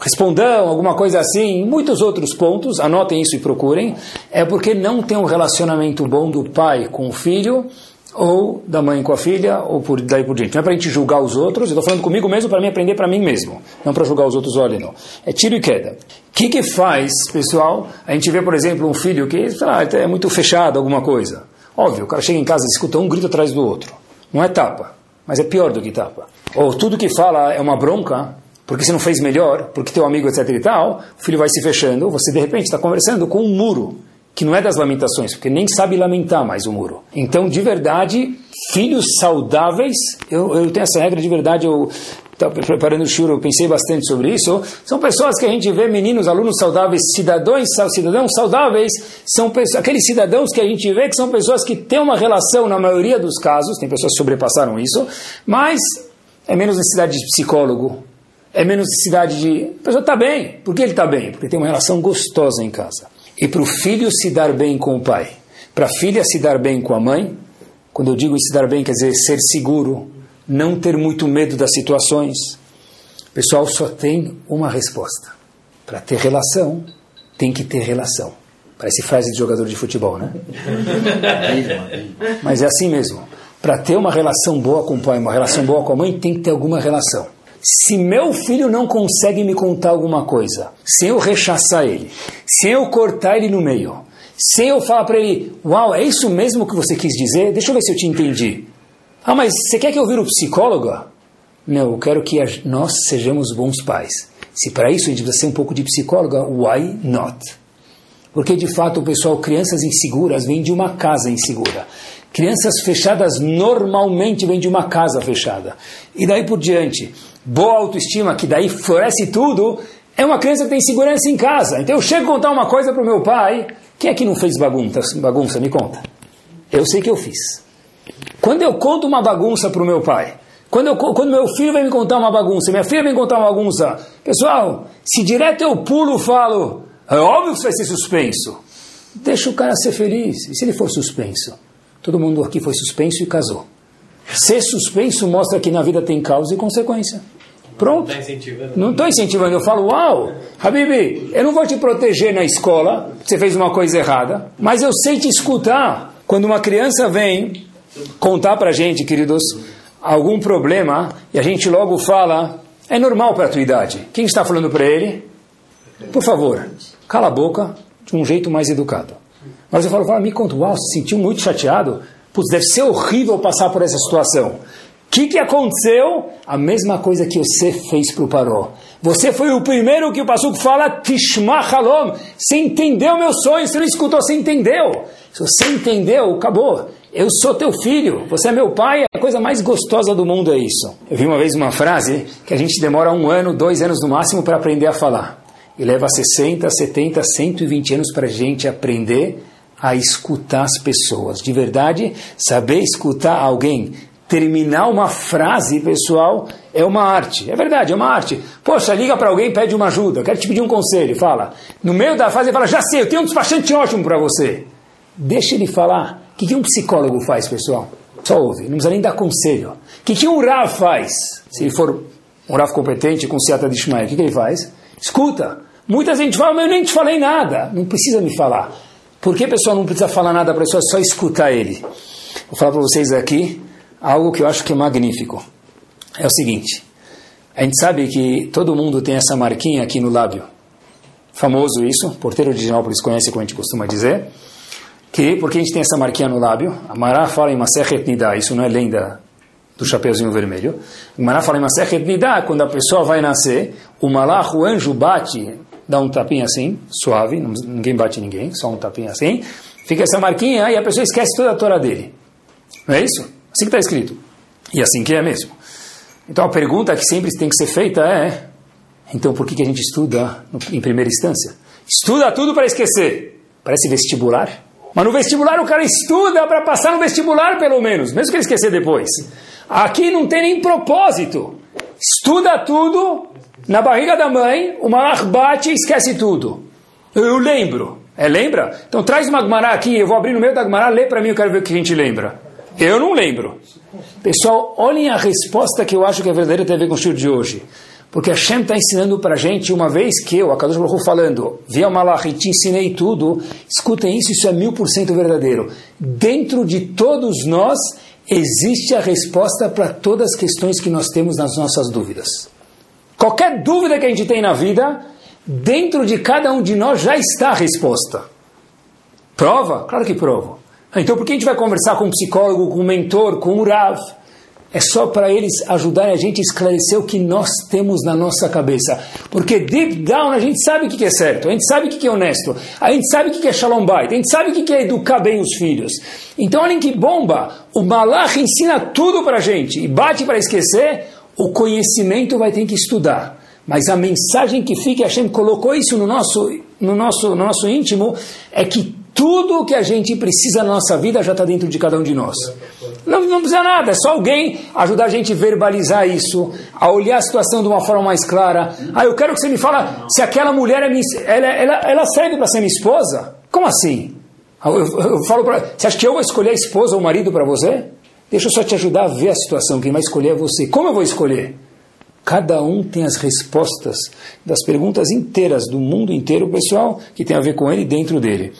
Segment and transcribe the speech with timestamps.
[0.00, 3.94] respondão, alguma coisa assim, muitos outros pontos, anotem isso e procurem,
[4.30, 7.66] é porque não tem um relacionamento bom do pai com o filho,
[8.14, 10.54] ou da mãe com a filha, ou por daí por diante.
[10.54, 12.68] Não é para a gente julgar os outros, eu estou falando comigo mesmo para mim
[12.68, 14.94] aprender para mim mesmo, não para julgar os outros, olha, não.
[15.26, 15.96] É tiro e queda.
[16.30, 17.88] O que, que faz, pessoal?
[18.06, 19.46] A gente vê, por exemplo, um filho que
[19.92, 21.44] é muito fechado, alguma coisa.
[21.76, 23.92] Óbvio, o cara chega em casa e escuta um grito atrás do outro.
[24.32, 24.94] Não é tapa,
[25.26, 26.26] mas é pior do que tapa.
[26.54, 30.28] Ou tudo que fala é uma bronca, porque você não fez melhor, porque teu amigo,
[30.28, 33.48] etc e tal, o filho vai se fechando, você de repente está conversando com um
[33.48, 33.96] muro
[34.34, 37.02] que não é das lamentações, porque nem sabe lamentar mais o muro.
[37.14, 38.34] Então, de verdade,
[38.72, 39.94] filhos saudáveis,
[40.30, 41.88] eu, eu tenho essa regra de verdade, eu
[42.32, 45.86] estava preparando o churro, eu pensei bastante sobre isso, são pessoas que a gente vê,
[45.86, 48.92] meninos, alunos saudáveis, cidadãos, cidadãos saudáveis,
[49.24, 52.68] são pessoas, aqueles cidadãos que a gente vê que são pessoas que têm uma relação,
[52.68, 55.06] na maioria dos casos, tem pessoas que sobrepassaram isso,
[55.46, 55.78] mas
[56.48, 58.02] é menos necessidade de psicólogo,
[58.52, 59.64] é menos necessidade de...
[59.80, 60.60] A pessoa está bem.
[60.64, 61.32] Por que ele está bem?
[61.32, 63.13] Porque tem uma relação gostosa em casa.
[63.38, 65.30] E para o filho se dar bem com o pai,
[65.74, 67.36] para a filha se dar bem com a mãe,
[67.92, 70.10] quando eu digo se dar bem, quer dizer ser seguro,
[70.46, 72.36] não ter muito medo das situações.
[73.32, 75.32] Pessoal, só tem uma resposta.
[75.84, 76.84] Para ter relação,
[77.36, 78.32] tem que ter relação.
[78.78, 80.32] Parece frase de jogador de futebol, né?
[82.42, 83.22] Mas é assim mesmo.
[83.60, 86.34] Para ter uma relação boa com o pai, uma relação boa com a mãe, tem
[86.34, 87.26] que ter alguma relação.
[87.62, 92.10] Se meu filho não consegue me contar alguma coisa, sem eu rechaçar ele,
[92.46, 94.04] sem eu cortar ele no meio,
[94.36, 97.52] sem eu falar para ele, uau, é isso mesmo que você quis dizer?
[97.52, 98.64] Deixa eu ver se eu te entendi.
[99.24, 100.92] Ah, mas você quer que eu vire o psicólogo?
[101.66, 104.12] Não, eu quero que nós sejamos bons pais.
[104.54, 107.38] Se para isso a gente precisa ser um pouco de psicóloga, why not?
[108.32, 111.86] Porque de fato pessoal, crianças inseguras, vêm de uma casa insegura.
[112.32, 115.76] Crianças fechadas normalmente vêm de uma casa fechada.
[116.14, 117.14] E daí por diante,
[117.44, 119.78] boa autoestima, que daí floresce tudo,
[120.16, 121.80] é uma criança que tem segurança em casa.
[121.80, 123.66] Então eu chego a contar uma coisa para o meu pai.
[123.98, 125.00] Quem é que não fez bagunça?
[125.16, 126.02] Bagunça, me conta.
[126.70, 127.62] Eu sei que eu fiz.
[128.40, 130.38] Quando eu conto uma bagunça para o meu pai,
[130.70, 133.38] quando, eu, quando meu filho vem me contar uma bagunça, minha filha vem me contar
[133.38, 138.58] uma bagunça, pessoal, se direto eu pulo, falo, é óbvio que isso vai ser suspenso.
[139.14, 140.48] Deixa o cara ser feliz.
[140.48, 141.58] E se ele for suspenso?
[142.02, 143.66] Todo mundo aqui foi suspenso e casou.
[144.32, 147.22] Ser suspenso mostra que na vida tem causa e consequência.
[147.76, 148.12] Pronto.
[148.76, 149.54] Não estou incentivando.
[149.54, 153.98] Eu falo, uau, Habibi, eu não vou te proteger na escola, você fez uma coisa
[153.98, 156.14] errada, mas eu sei te escutar.
[156.26, 157.66] Quando uma criança vem
[158.18, 159.42] contar para a gente, queridos,
[160.00, 164.08] algum problema, e a gente logo fala, é normal para a tua idade.
[164.12, 165.28] Quem está falando para ele?
[166.12, 166.66] Por favor,
[167.08, 169.14] cala a boca de um jeito mais educado.
[169.70, 172.02] Mas eu falo, fala, me conta, uau, se sentiu muito chateado?
[172.32, 174.56] Putz, deve ser horrível passar por essa situação.
[175.14, 176.28] Que, que aconteceu?
[176.44, 178.72] A mesma coisa que você fez para o Paró.
[179.00, 182.14] Você foi o primeiro que o Passuco fala, Tishma Halom.
[182.36, 185.04] Você entendeu meu sonho, você não escutou, você entendeu.
[185.32, 186.88] Se você entendeu, acabou.
[187.12, 190.58] Eu sou teu filho, você é meu pai, a coisa mais gostosa do mundo é
[190.58, 190.92] isso.
[191.08, 194.08] Eu vi uma vez uma frase que a gente demora um ano, dois anos no
[194.08, 195.44] máximo para aprender a falar.
[195.78, 199.44] E leva 60, 70, 120 anos para a gente aprender
[199.80, 201.38] a escutar as pessoas.
[201.38, 203.92] De verdade, saber escutar alguém,
[204.34, 207.48] terminar uma frase, pessoal, é uma arte.
[207.48, 208.42] É verdade, é uma arte.
[208.64, 211.14] Poxa, liga para alguém, pede uma ajuda, quero te pedir um conselho.
[211.14, 211.54] Fala.
[211.80, 214.66] No meio da frase, ele fala: Já sei, eu tenho um despachante ótimo para você.
[215.16, 216.20] Deixa ele falar.
[216.34, 217.88] O que, que um psicólogo faz, pessoal?
[218.24, 219.70] Só ouve, não precisa nem dar conselho.
[219.70, 221.12] O que, que um Rav faz?
[221.52, 222.02] Se ele for
[222.48, 224.72] um Rav competente com Seata de Ishmael, o que, que ele faz?
[225.00, 225.60] Escuta.
[225.86, 227.70] Muita gente fala, mas eu nem te falei nada.
[227.72, 228.72] Não precisa me falar.
[229.20, 231.80] Por que, pessoal, não precisa falar nada para a pessoa, só escutar ele?
[232.50, 233.62] Vou falar para vocês aqui
[234.04, 235.42] algo que eu acho que é magnífico.
[236.18, 236.84] É o seguinte,
[237.56, 240.44] a gente sabe que todo mundo tem essa marquinha aqui no lábio.
[241.32, 244.28] Famoso isso, porteiro de Ginópolis conhece como a gente costuma dizer
[245.10, 248.36] que, porque a gente tem essa marquinha no lábio, a Mará fala em Masechet Nidá,
[248.36, 249.20] isso não é lenda
[249.76, 250.78] do chapeuzinho vermelho.
[251.18, 254.92] A Mará fala em Masechet Nidá, quando a pessoa vai nascer, o malach, o anjo
[254.92, 259.42] bate, dá um tapinha assim, suave, ninguém bate ninguém, só um tapinha assim,
[259.86, 262.14] fica essa marquinha e a pessoa esquece toda a Torá dele.
[262.86, 263.34] Não é isso?
[263.54, 264.16] Assim que está escrito.
[264.72, 265.52] E assim que é mesmo.
[266.28, 268.46] Então a pergunta que sempre tem que ser feita é,
[269.14, 271.54] então por que, que a gente estuda em primeira instância?
[271.86, 273.40] Estuda tudo para esquecer.
[273.62, 274.64] Parece vestibular.
[274.92, 278.42] Mas no vestibular o cara estuda para passar no vestibular, pelo menos, mesmo que ele
[278.42, 279.08] esquecer depois.
[279.68, 281.60] Aqui não tem nem propósito.
[282.00, 283.28] Estuda tudo,
[283.68, 286.64] na barriga da mãe, o malach bate e esquece tudo.
[287.14, 288.02] Eu lembro.
[288.16, 288.80] É, lembra?
[288.88, 291.30] Então traz uma Gmará aqui, eu vou abrir no meio da Gmará, lê para mim,
[291.30, 292.43] eu quero ver o que a gente lembra.
[292.78, 293.60] Eu não lembro.
[294.22, 296.96] Pessoal, olhem a resposta que eu acho que é verdadeira tem a ver com o
[296.96, 297.62] estudo de hoje.
[298.10, 301.04] Porque a Shem está ensinando para a gente, uma vez que eu, a Kadosh Baruch
[301.04, 305.72] falando, via Malach e te ensinei tudo, escutem isso, isso é mil por cento verdadeiro.
[305.98, 307.76] Dentro de todos nós
[308.30, 312.48] existe a resposta para todas as questões que nós temos nas nossas dúvidas.
[313.18, 315.04] Qualquer dúvida que a gente tem na vida,
[315.44, 318.24] dentro de cada um de nós já está a resposta.
[319.36, 319.86] Prova?
[319.88, 320.63] Claro que prova.
[320.96, 323.62] Então por que a gente vai conversar com um psicólogo, com um mentor, com um
[323.62, 323.98] Rav?
[324.74, 328.48] é só para eles ajudarem a gente a esclarecer o que nós temos na nossa
[328.48, 329.00] cabeça.
[329.30, 332.04] Porque deep down a gente sabe o que é certo, a gente sabe o que
[332.04, 334.72] é honesto, a gente sabe o que é shalom bait, a gente sabe o que
[334.72, 335.92] é educar bem os filhos.
[336.36, 341.04] Então olhem que bomba, o Malach ensina tudo para a gente e bate para esquecer,
[341.36, 343.40] o conhecimento vai ter que estudar.
[343.64, 347.68] Mas a mensagem que fica, a Hashem colocou isso no nosso, no nosso, no nosso
[347.68, 348.16] íntimo,
[348.50, 351.78] é que tudo o que a gente precisa na nossa vida já está dentro de
[351.78, 352.34] cada um de nós.
[353.06, 357.18] Não, não precisa nada, é só alguém ajudar a gente a verbalizar isso, a olhar
[357.18, 358.74] a situação de uma forma mais clara.
[358.92, 362.06] Ah, eu quero que você me fala se aquela mulher é minha, ela, ela, ela
[362.06, 363.36] serve para ser minha esposa?
[363.52, 364.16] Como assim?
[364.60, 367.00] Ah, eu, eu, eu falo para você acha que eu vou escolher a esposa ou
[367.00, 367.84] o marido para você?
[368.30, 370.66] Deixa eu só te ajudar a ver a situação, quem vai escolher é você.
[370.66, 371.54] Como eu vou escolher?
[372.24, 373.96] Cada um tem as respostas
[374.44, 378.54] das perguntas inteiras do mundo inteiro, pessoal, que tem a ver com ele dentro dele.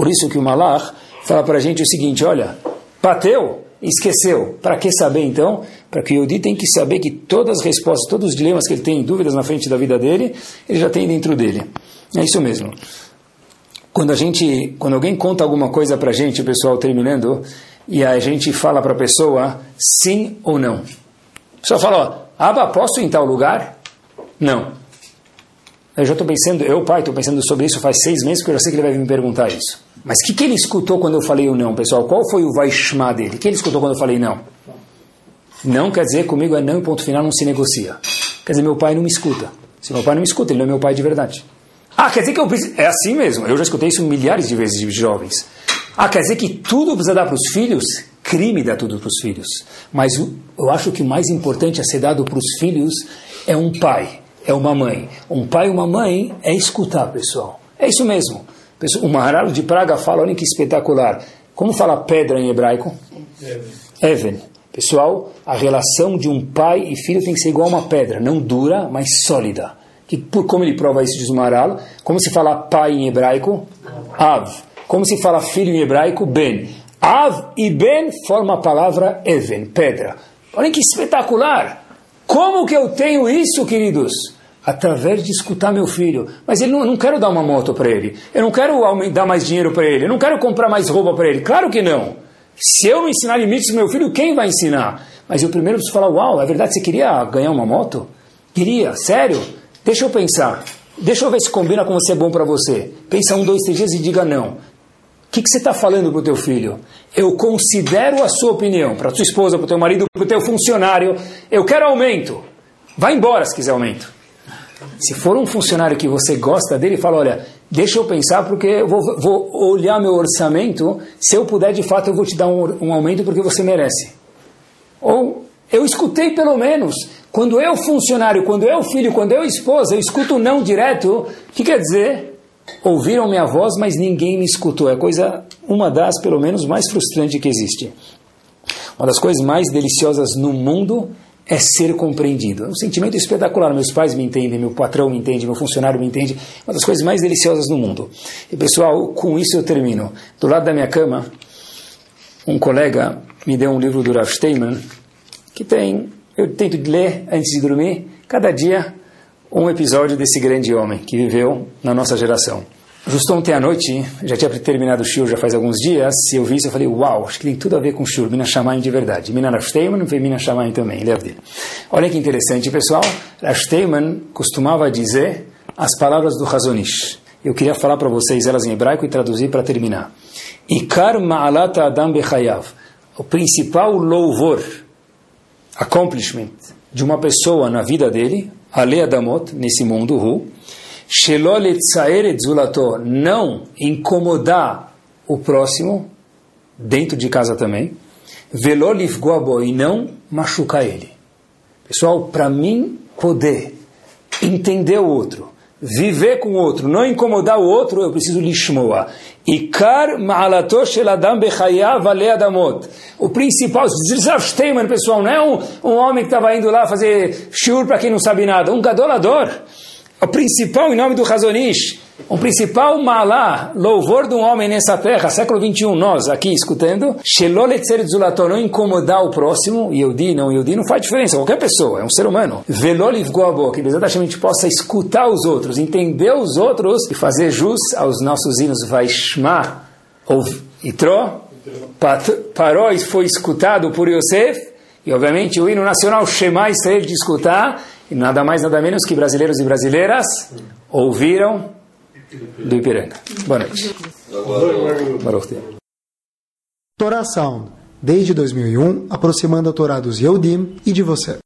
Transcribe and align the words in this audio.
Por 0.00 0.08
isso 0.08 0.30
que 0.30 0.38
o 0.38 0.42
Malach 0.42 0.94
fala 1.24 1.42
para 1.42 1.58
a 1.58 1.60
gente 1.60 1.82
o 1.82 1.86
seguinte: 1.86 2.24
olha, 2.24 2.56
bateu, 3.02 3.66
esqueceu. 3.82 4.58
Para 4.62 4.78
que 4.78 4.90
saber 4.90 5.20
então? 5.20 5.60
Para 5.90 6.02
que 6.02 6.14
o 6.14 6.22
Yodi 6.22 6.38
tem 6.38 6.56
que 6.56 6.66
saber 6.68 7.00
que 7.00 7.10
todas 7.10 7.58
as 7.58 7.64
respostas, 7.66 8.08
todos 8.08 8.30
os 8.30 8.34
dilemas 8.34 8.66
que 8.66 8.72
ele 8.72 8.80
tem, 8.80 9.02
dúvidas 9.02 9.34
na 9.34 9.42
frente 9.42 9.68
da 9.68 9.76
vida 9.76 9.98
dele, 9.98 10.34
ele 10.66 10.78
já 10.78 10.88
tem 10.88 11.06
dentro 11.06 11.36
dele. 11.36 11.70
É 12.16 12.24
isso 12.24 12.40
mesmo. 12.40 12.72
Quando 13.92 14.10
a 14.10 14.14
gente, 14.14 14.74
quando 14.78 14.94
alguém 14.94 15.14
conta 15.14 15.44
alguma 15.44 15.68
coisa 15.68 15.98
para 15.98 16.08
a 16.08 16.14
gente, 16.14 16.42
pessoal 16.42 16.78
terminando, 16.78 17.42
e 17.86 18.02
a 18.02 18.18
gente 18.18 18.54
fala 18.54 18.80
para 18.80 18.92
a 18.92 18.96
pessoa 18.96 19.60
sim 20.02 20.38
ou 20.42 20.58
não. 20.58 20.76
A 20.76 21.60
pessoa 21.60 21.78
fala, 21.78 22.30
ó, 22.38 22.42
Aba, 22.42 22.68
posso 22.68 23.02
ir 23.02 23.04
em 23.04 23.10
tal 23.10 23.26
lugar? 23.26 23.78
Não. 24.40 24.79
Eu 25.96 26.04
já 26.04 26.12
estou 26.12 26.26
pensando, 26.26 26.62
eu 26.62 26.84
pai, 26.84 27.00
estou 27.00 27.12
pensando 27.12 27.44
sobre 27.44 27.66
isso 27.66 27.80
faz 27.80 27.96
seis 28.02 28.22
meses, 28.24 28.38
porque 28.38 28.52
eu 28.52 28.54
já 28.54 28.60
sei 28.60 28.72
que 28.72 28.78
ele 28.78 28.88
vai 28.88 28.96
me 28.96 29.06
perguntar 29.06 29.48
isso. 29.48 29.78
Mas 30.04 30.18
o 30.22 30.26
que, 30.26 30.34
que 30.34 30.44
ele 30.44 30.54
escutou 30.54 30.98
quando 30.98 31.14
eu 31.14 31.22
falei 31.22 31.48
o 31.48 31.54
não, 31.54 31.74
pessoal? 31.74 32.04
Qual 32.04 32.22
foi 32.30 32.44
o 32.44 32.52
Vaishma 32.52 33.12
dele? 33.12 33.36
O 33.36 33.38
que 33.38 33.48
ele 33.48 33.56
escutou 33.56 33.80
quando 33.80 33.94
eu 33.94 33.98
falei 33.98 34.18
não? 34.18 34.40
Não 35.64 35.90
quer 35.90 36.04
dizer 36.04 36.24
comigo 36.24 36.56
é 36.56 36.62
não 36.62 36.78
e 36.78 36.82
ponto 36.82 37.02
final, 37.02 37.22
não 37.22 37.32
se 37.32 37.44
negocia. 37.44 37.96
Quer 38.46 38.52
dizer, 38.52 38.62
meu 38.62 38.76
pai 38.76 38.94
não 38.94 39.02
me 39.02 39.08
escuta. 39.08 39.50
Se 39.80 39.92
meu 39.92 40.02
pai 40.02 40.14
não 40.14 40.22
me 40.22 40.26
escuta, 40.26 40.52
ele 40.52 40.58
não 40.58 40.64
é 40.64 40.68
meu 40.68 40.78
pai 40.78 40.94
de 40.94 41.02
verdade. 41.02 41.44
Ah, 41.96 42.08
quer 42.10 42.20
dizer 42.20 42.32
que 42.32 42.40
eu 42.40 42.46
preciso... 42.46 42.74
É 42.78 42.86
assim 42.86 43.14
mesmo. 43.14 43.46
Eu 43.46 43.56
já 43.56 43.62
escutei 43.64 43.88
isso 43.88 44.02
milhares 44.02 44.48
de 44.48 44.56
vezes 44.56 44.78
de 44.80 44.90
jovens. 44.90 45.44
Ah, 45.96 46.08
quer 46.08 46.20
dizer 46.20 46.36
que 46.36 46.48
tudo 46.48 46.92
precisa 46.94 47.14
dar 47.14 47.26
para 47.26 47.34
os 47.34 47.52
filhos? 47.52 47.84
Crime 48.22 48.62
dar 48.62 48.76
tudo 48.76 48.98
para 48.98 49.08
os 49.08 49.20
filhos. 49.20 49.46
Mas 49.92 50.14
eu 50.14 50.70
acho 50.70 50.92
que 50.92 51.02
o 51.02 51.04
mais 51.04 51.28
importante 51.28 51.80
a 51.80 51.84
ser 51.84 51.98
dado 51.98 52.24
para 52.24 52.38
os 52.38 52.58
filhos 52.58 52.94
é 53.46 53.56
um 53.56 53.72
pai, 53.72 54.20
é 54.50 54.54
uma 54.54 54.74
mãe. 54.74 55.08
Um 55.28 55.46
pai 55.46 55.68
e 55.68 55.70
uma 55.70 55.86
mãe 55.86 56.34
é 56.42 56.54
escutar, 56.54 57.06
pessoal. 57.12 57.60
É 57.78 57.88
isso 57.88 58.04
mesmo. 58.04 58.44
O 59.02 59.08
Maharal 59.08 59.46
de 59.46 59.62
Praga 59.62 59.96
fala, 59.96 60.22
olha 60.22 60.34
que 60.34 60.44
espetacular. 60.44 61.22
Como 61.54 61.72
fala 61.72 61.96
pedra 61.98 62.40
em 62.40 62.48
hebraico? 62.50 62.94
Even. 64.02 64.40
Pessoal, 64.72 65.32
a 65.44 65.54
relação 65.54 66.16
de 66.16 66.28
um 66.28 66.44
pai 66.46 66.80
e 66.80 66.96
filho 66.96 67.20
tem 67.20 67.34
que 67.34 67.40
ser 67.40 67.50
igual 67.50 67.68
a 67.68 67.70
uma 67.70 67.82
pedra, 67.82 68.20
não 68.20 68.38
dura, 68.40 68.88
mas 68.88 69.06
sólida. 69.26 69.72
Que, 70.06 70.16
por 70.16 70.46
como 70.46 70.64
ele 70.64 70.76
prova 70.76 71.02
isso, 71.02 71.18
diz 71.18 71.28
o 71.28 71.34
Maharal, 71.34 71.78
como 72.02 72.20
se 72.20 72.30
fala 72.30 72.56
pai 72.56 72.92
em 72.92 73.08
hebraico? 73.08 73.66
Av. 74.16 74.50
Como 74.88 75.04
se 75.04 75.20
fala 75.20 75.40
filho 75.40 75.72
em 75.74 75.80
hebraico? 75.80 76.24
Ben. 76.24 76.68
Av 77.00 77.52
e 77.56 77.70
Ben 77.70 78.10
formam 78.26 78.56
a 78.56 78.60
palavra 78.60 79.22
Even, 79.24 79.66
pedra. 79.66 80.16
Olha 80.54 80.70
que 80.70 80.80
espetacular! 80.80 81.84
Como 82.26 82.64
que 82.64 82.76
eu 82.76 82.90
tenho 82.90 83.28
isso, 83.28 83.66
queridos? 83.66 84.12
Através 84.64 85.22
de 85.22 85.30
escutar 85.30 85.72
meu 85.72 85.86
filho. 85.86 86.26
Mas 86.46 86.60
ele 86.60 86.72
não, 86.72 86.84
não 86.84 86.96
quero 86.96 87.18
dar 87.18 87.28
uma 87.28 87.42
moto 87.42 87.72
para 87.74 87.88
ele. 87.88 88.16
Eu 88.34 88.42
não 88.42 88.50
quero 88.50 88.80
dar 89.10 89.26
mais 89.26 89.46
dinheiro 89.46 89.72
para 89.72 89.84
ele. 89.84 90.04
Eu 90.04 90.08
não 90.08 90.18
quero 90.18 90.38
comprar 90.38 90.68
mais 90.68 90.88
roupa 90.88 91.14
para 91.14 91.28
ele. 91.28 91.40
Claro 91.40 91.70
que 91.70 91.82
não. 91.82 92.16
Se 92.56 92.88
eu 92.88 93.02
não 93.02 93.08
ensinar 93.08 93.38
limites 93.38 93.74
meu 93.74 93.88
filho, 93.88 94.12
quem 94.12 94.34
vai 94.34 94.48
ensinar? 94.48 95.06
Mas 95.26 95.42
eu 95.42 95.48
primeiro 95.48 95.78
preciso 95.78 95.94
falar: 95.94 96.08
Uau, 96.08 96.42
é 96.42 96.46
verdade, 96.46 96.74
você 96.74 96.80
queria 96.80 97.24
ganhar 97.24 97.50
uma 97.50 97.64
moto? 97.64 98.06
Queria, 98.52 98.94
sério? 98.94 99.40
Deixa 99.84 100.04
eu 100.04 100.10
pensar. 100.10 100.64
Deixa 100.98 101.24
eu 101.24 101.30
ver 101.30 101.40
se 101.40 101.48
combina 101.48 101.84
com 101.84 101.94
você 101.94 102.12
é 102.12 102.14
bom 102.14 102.30
para 102.30 102.44
você. 102.44 102.92
Pensa 103.08 103.34
um, 103.36 103.44
dois, 103.44 103.62
três 103.62 103.78
dias 103.78 103.92
e 103.92 103.98
diga 103.98 104.24
não. 104.24 104.48
O 104.48 105.32
que, 105.32 105.40
que, 105.40 105.48
você 105.48 105.58
está 105.58 105.72
falando 105.72 106.10
para 106.10 106.20
o 106.20 106.22
teu 106.22 106.34
filho? 106.34 106.80
Eu 107.16 107.36
considero 107.36 108.22
a 108.22 108.28
sua 108.28 108.50
opinião, 108.50 108.96
para 108.96 109.10
a 109.10 109.14
sua 109.14 109.22
esposa, 109.22 109.56
para 109.56 109.64
o 109.64 109.68
teu 109.68 109.78
marido, 109.78 110.04
para 110.12 110.24
o 110.24 110.26
teu 110.26 110.40
funcionário. 110.40 111.16
Eu 111.50 111.64
quero 111.64 111.86
aumento. 111.86 112.42
Vai 112.98 113.14
embora 113.14 113.44
se 113.46 113.54
quiser 113.54 113.70
aumento. 113.70 114.12
Se 114.98 115.14
for 115.14 115.36
um 115.36 115.46
funcionário 115.46 115.96
que 115.96 116.08
você 116.08 116.36
gosta 116.36 116.78
dele, 116.78 116.96
fala, 116.96 117.18
olha, 117.18 117.46
deixa 117.70 117.98
eu 117.98 118.04
pensar 118.04 118.46
porque 118.46 118.66
eu 118.66 118.88
vou, 118.88 119.00
vou 119.18 119.50
olhar 119.70 120.00
meu 120.00 120.14
orçamento. 120.14 120.98
Se 121.20 121.36
eu 121.36 121.44
puder, 121.44 121.72
de 121.72 121.82
fato, 121.82 122.08
eu 122.08 122.14
vou 122.14 122.24
te 122.24 122.36
dar 122.36 122.48
um, 122.48 122.86
um 122.86 122.92
aumento 122.92 123.22
porque 123.24 123.42
você 123.42 123.62
merece. 123.62 124.12
Ou 125.00 125.44
eu 125.72 125.84
escutei 125.84 126.34
pelo 126.34 126.56
menos. 126.56 126.94
Quando 127.30 127.60
eu 127.60 127.76
funcionário, 127.76 128.44
quando 128.44 128.64
eu 128.64 128.82
filho, 128.82 129.12
quando 129.12 129.32
eu 129.32 129.44
esposa, 129.44 129.94
eu 129.94 130.00
escuto 130.00 130.38
não 130.38 130.62
direto, 130.62 131.26
o 131.48 131.52
que 131.52 131.62
quer 131.62 131.78
dizer? 131.78 132.38
Ouviram 132.82 133.28
minha 133.28 133.46
voz, 133.46 133.74
mas 133.78 133.96
ninguém 133.96 134.38
me 134.38 134.44
escutou. 134.44 134.88
É 134.88 134.96
coisa, 134.96 135.44
uma 135.68 135.90
das, 135.90 136.20
pelo 136.20 136.40
menos, 136.40 136.64
mais 136.66 136.90
frustrante 136.90 137.38
que 137.38 137.48
existe. 137.48 137.92
Uma 138.98 139.06
das 139.06 139.18
coisas 139.18 139.44
mais 139.44 139.70
deliciosas 139.70 140.30
no 140.36 140.52
mundo 140.52 141.10
é 141.50 141.58
ser 141.58 141.96
compreendido. 141.96 142.64
É 142.64 142.68
um 142.68 142.74
sentimento 142.76 143.16
espetacular. 143.16 143.74
Meus 143.74 143.90
pais 143.92 144.14
me 144.14 144.22
entendem, 144.22 144.56
meu 144.56 144.70
patrão 144.70 145.10
me 145.10 145.18
entende, 145.18 145.44
meu 145.44 145.56
funcionário 145.56 145.98
me 145.98 146.06
entende. 146.06 146.38
Uma 146.64 146.72
das 146.72 146.84
coisas 146.84 147.04
mais 147.04 147.20
deliciosas 147.20 147.66
no 147.68 147.76
mundo. 147.76 148.08
E 148.52 148.56
pessoal, 148.56 149.08
com 149.08 149.36
isso 149.36 149.56
eu 149.56 149.64
termino. 149.64 150.12
Do 150.38 150.46
lado 150.46 150.64
da 150.64 150.72
minha 150.72 150.86
cama, 150.86 151.26
um 152.46 152.56
colega 152.56 153.20
me 153.44 153.56
deu 153.56 153.72
um 153.72 153.80
livro 153.80 154.00
do 154.00 154.12
Rav 154.12 154.30
Steinman, 154.30 154.78
que 155.52 155.64
tem, 155.64 156.10
eu 156.36 156.54
tento 156.54 156.88
ler 156.88 157.24
antes 157.32 157.50
de 157.50 157.60
dormir, 157.60 158.06
cada 158.28 158.52
dia 158.52 158.94
um 159.50 159.68
episódio 159.68 160.16
desse 160.16 160.38
grande 160.38 160.72
homem 160.72 161.00
que 161.00 161.16
viveu 161.16 161.66
na 161.82 161.92
nossa 161.92 162.16
geração. 162.16 162.64
Justo 163.06 163.32
ontem 163.32 163.54
à 163.54 163.58
noite, 163.58 164.04
já 164.22 164.36
tinha 164.36 164.50
terminado 164.60 165.02
o 165.02 165.04
Shur 165.04 165.26
já 165.26 165.36
faz 165.36 165.54
alguns 165.54 165.76
dias, 165.76 166.14
e 166.32 166.36
eu 166.36 166.44
vi 166.44 166.56
isso 166.56 166.68
e 166.68 166.70
falei, 166.70 166.86
uau, 166.86 167.26
acho 167.26 167.38
que 167.38 167.46
tem 167.46 167.56
tudo 167.56 167.76
a 167.76 167.80
ver 167.80 167.94
com 167.94 168.04
Shur, 168.04 168.30
Mina 168.30 168.44
Shamayim 168.44 168.80
de 168.80 168.90
verdade. 168.90 169.32
Mina 169.32 169.50
Rafteiman 169.50 170.04
e 170.04 170.20
Mina 170.20 170.38
Shamayim 170.38 170.72
também, 170.72 171.02
dele. 171.02 171.36
Olha 171.90 172.10
que 172.10 172.18
interessante, 172.18 172.70
pessoal. 172.70 173.02
Rafteiman 173.42 174.20
costumava 174.34 174.90
dizer 174.90 175.48
as 175.76 175.98
palavras 175.98 176.34
do 176.36 176.44
Hazonish. 176.44 177.18
Eu 177.42 177.54
queria 177.54 177.74
falar 177.74 177.96
para 177.96 178.08
vocês 178.10 178.46
elas 178.46 178.66
em 178.66 178.72
hebraico 178.72 179.04
e 179.04 179.08
traduzir 179.08 179.48
para 179.48 179.62
terminar. 179.62 180.12
Ikar 180.68 181.18
ma'alat 181.18 181.78
adam 181.78 182.12
bechayav. 182.12 182.66
O 183.16 183.24
principal 183.24 183.92
louvor, 183.96 184.62
accomplishment 185.74 186.50
de 186.92 187.02
uma 187.02 187.18
pessoa 187.18 187.70
na 187.70 187.82
vida 187.82 188.10
dele, 188.10 188.50
Ale 188.70 189.00
Adamot, 189.00 189.54
nesse 189.54 189.84
mundo, 189.84 190.16
Hu, 190.16 190.48
não 193.00 193.64
incomodar 193.78 194.94
o 195.26 195.36
próximo, 195.38 196.08
dentro 196.78 197.16
de 197.16 197.28
casa 197.28 197.56
também, 197.56 197.96
e 199.64 199.72
não 199.72 200.10
machucar 200.30 200.84
ele. 200.86 201.10
Pessoal, 201.88 202.28
para 202.28 202.48
mim 202.48 203.00
poder 203.20 203.74
entender 204.40 205.00
o 205.00 205.06
outro, 205.06 205.50
viver 205.82 206.38
com 206.38 206.50
o 206.50 206.54
outro, 206.54 206.86
não 206.86 207.04
incomodar 207.04 207.58
o 207.58 207.64
outro, 207.64 208.02
eu 208.02 208.12
preciso 208.12 208.38
lishmoa. 208.38 209.08
Ikar 209.44 210.16
adamot. 212.30 212.88
O 213.18 213.30
principal, 213.30 213.88
pessoal, 214.88 215.22
não 215.22 215.30
é 215.30 215.42
um, 215.42 215.58
um 215.82 215.96
homem 215.96 216.22
que 216.24 216.32
estava 216.32 216.54
indo 216.54 216.70
lá 216.70 216.86
fazer 216.86 217.48
shur 217.50 217.84
para 217.84 217.98
quem 217.98 218.10
não 218.10 218.20
sabe 218.20 218.46
nada, 218.46 218.72
um 218.72 218.80
gadolador 218.80 219.50
o 220.20 220.28
principal, 220.28 220.92
em 220.92 220.96
nome 220.96 221.14
do 221.14 221.22
Razonish, 221.22 221.98
o 222.28 222.36
principal 222.36 223.02
malá, 223.02 223.72
louvor 223.74 224.28
de 224.28 224.34
um 224.34 224.40
homem 224.40 224.68
nessa 224.68 224.98
terra, 224.98 225.30
século 225.30 225.58
21, 225.58 225.94
nós 225.96 226.28
aqui 226.28 226.52
escutando, 226.52 227.16
não 228.48 228.58
incomodar 228.58 229.24
o 229.24 229.30
próximo, 229.30 229.92
Yehudi, 229.92 230.34
não 230.34 230.52
Yehudi, 230.52 230.76
não 230.76 230.86
faz 230.86 231.02
diferença, 231.02 231.36
qualquer 231.36 231.58
pessoa, 231.58 232.00
é 232.00 232.04
um 232.04 232.10
ser 232.10 232.26
humano. 232.26 232.62
Veloliv 232.68 233.30
Goabo, 233.30 233.72
que 233.72 233.80
a 233.80 234.08
gente 234.08 234.38
possa 234.38 234.68
escutar 234.68 235.26
os 235.28 235.44
outros, 235.46 235.78
entender 235.78 236.32
os 236.32 236.56
outros 236.56 237.10
e 237.10 237.14
fazer 237.14 237.50
jus 237.50 237.80
aos 237.96 238.22
nossos 238.22 238.58
hinos 238.58 238.86
Vaishma, 238.86 239.84
ou 240.26 240.44
Itro, 240.84 241.40
Paró 242.54 242.96
foi 242.98 243.24
escutado 243.24 243.90
por 243.90 244.08
Yosef, 244.08 244.70
e 245.04 245.12
obviamente 245.12 245.60
o 245.60 245.68
hino 245.68 245.82
nacional 245.82 246.26
Shema 246.26 246.68
Israel 246.68 247.00
de 247.00 247.12
escutar, 247.12 247.82
e 248.10 248.14
nada 248.14 248.42
mais, 248.42 248.62
nada 248.62 248.80
menos 248.82 249.02
que 249.06 249.14
brasileiros 249.14 249.58
e 249.58 249.64
brasileiras 249.64 250.26
ouviram 250.90 251.74
do 252.58 252.76
Ipiranga. 252.76 253.16
Boa 253.46 253.60
noite. 253.60 253.94
Torá 256.98 257.24
Sound, 257.24 257.70
desde 258.02 258.34
2001, 258.34 259.06
aproximando 259.10 259.70
a 259.70 259.72
Torá 259.72 260.00
dos 260.00 260.20
Yehudim 260.20 260.76
e 260.84 260.92
de 260.92 261.02
você. 261.02 261.38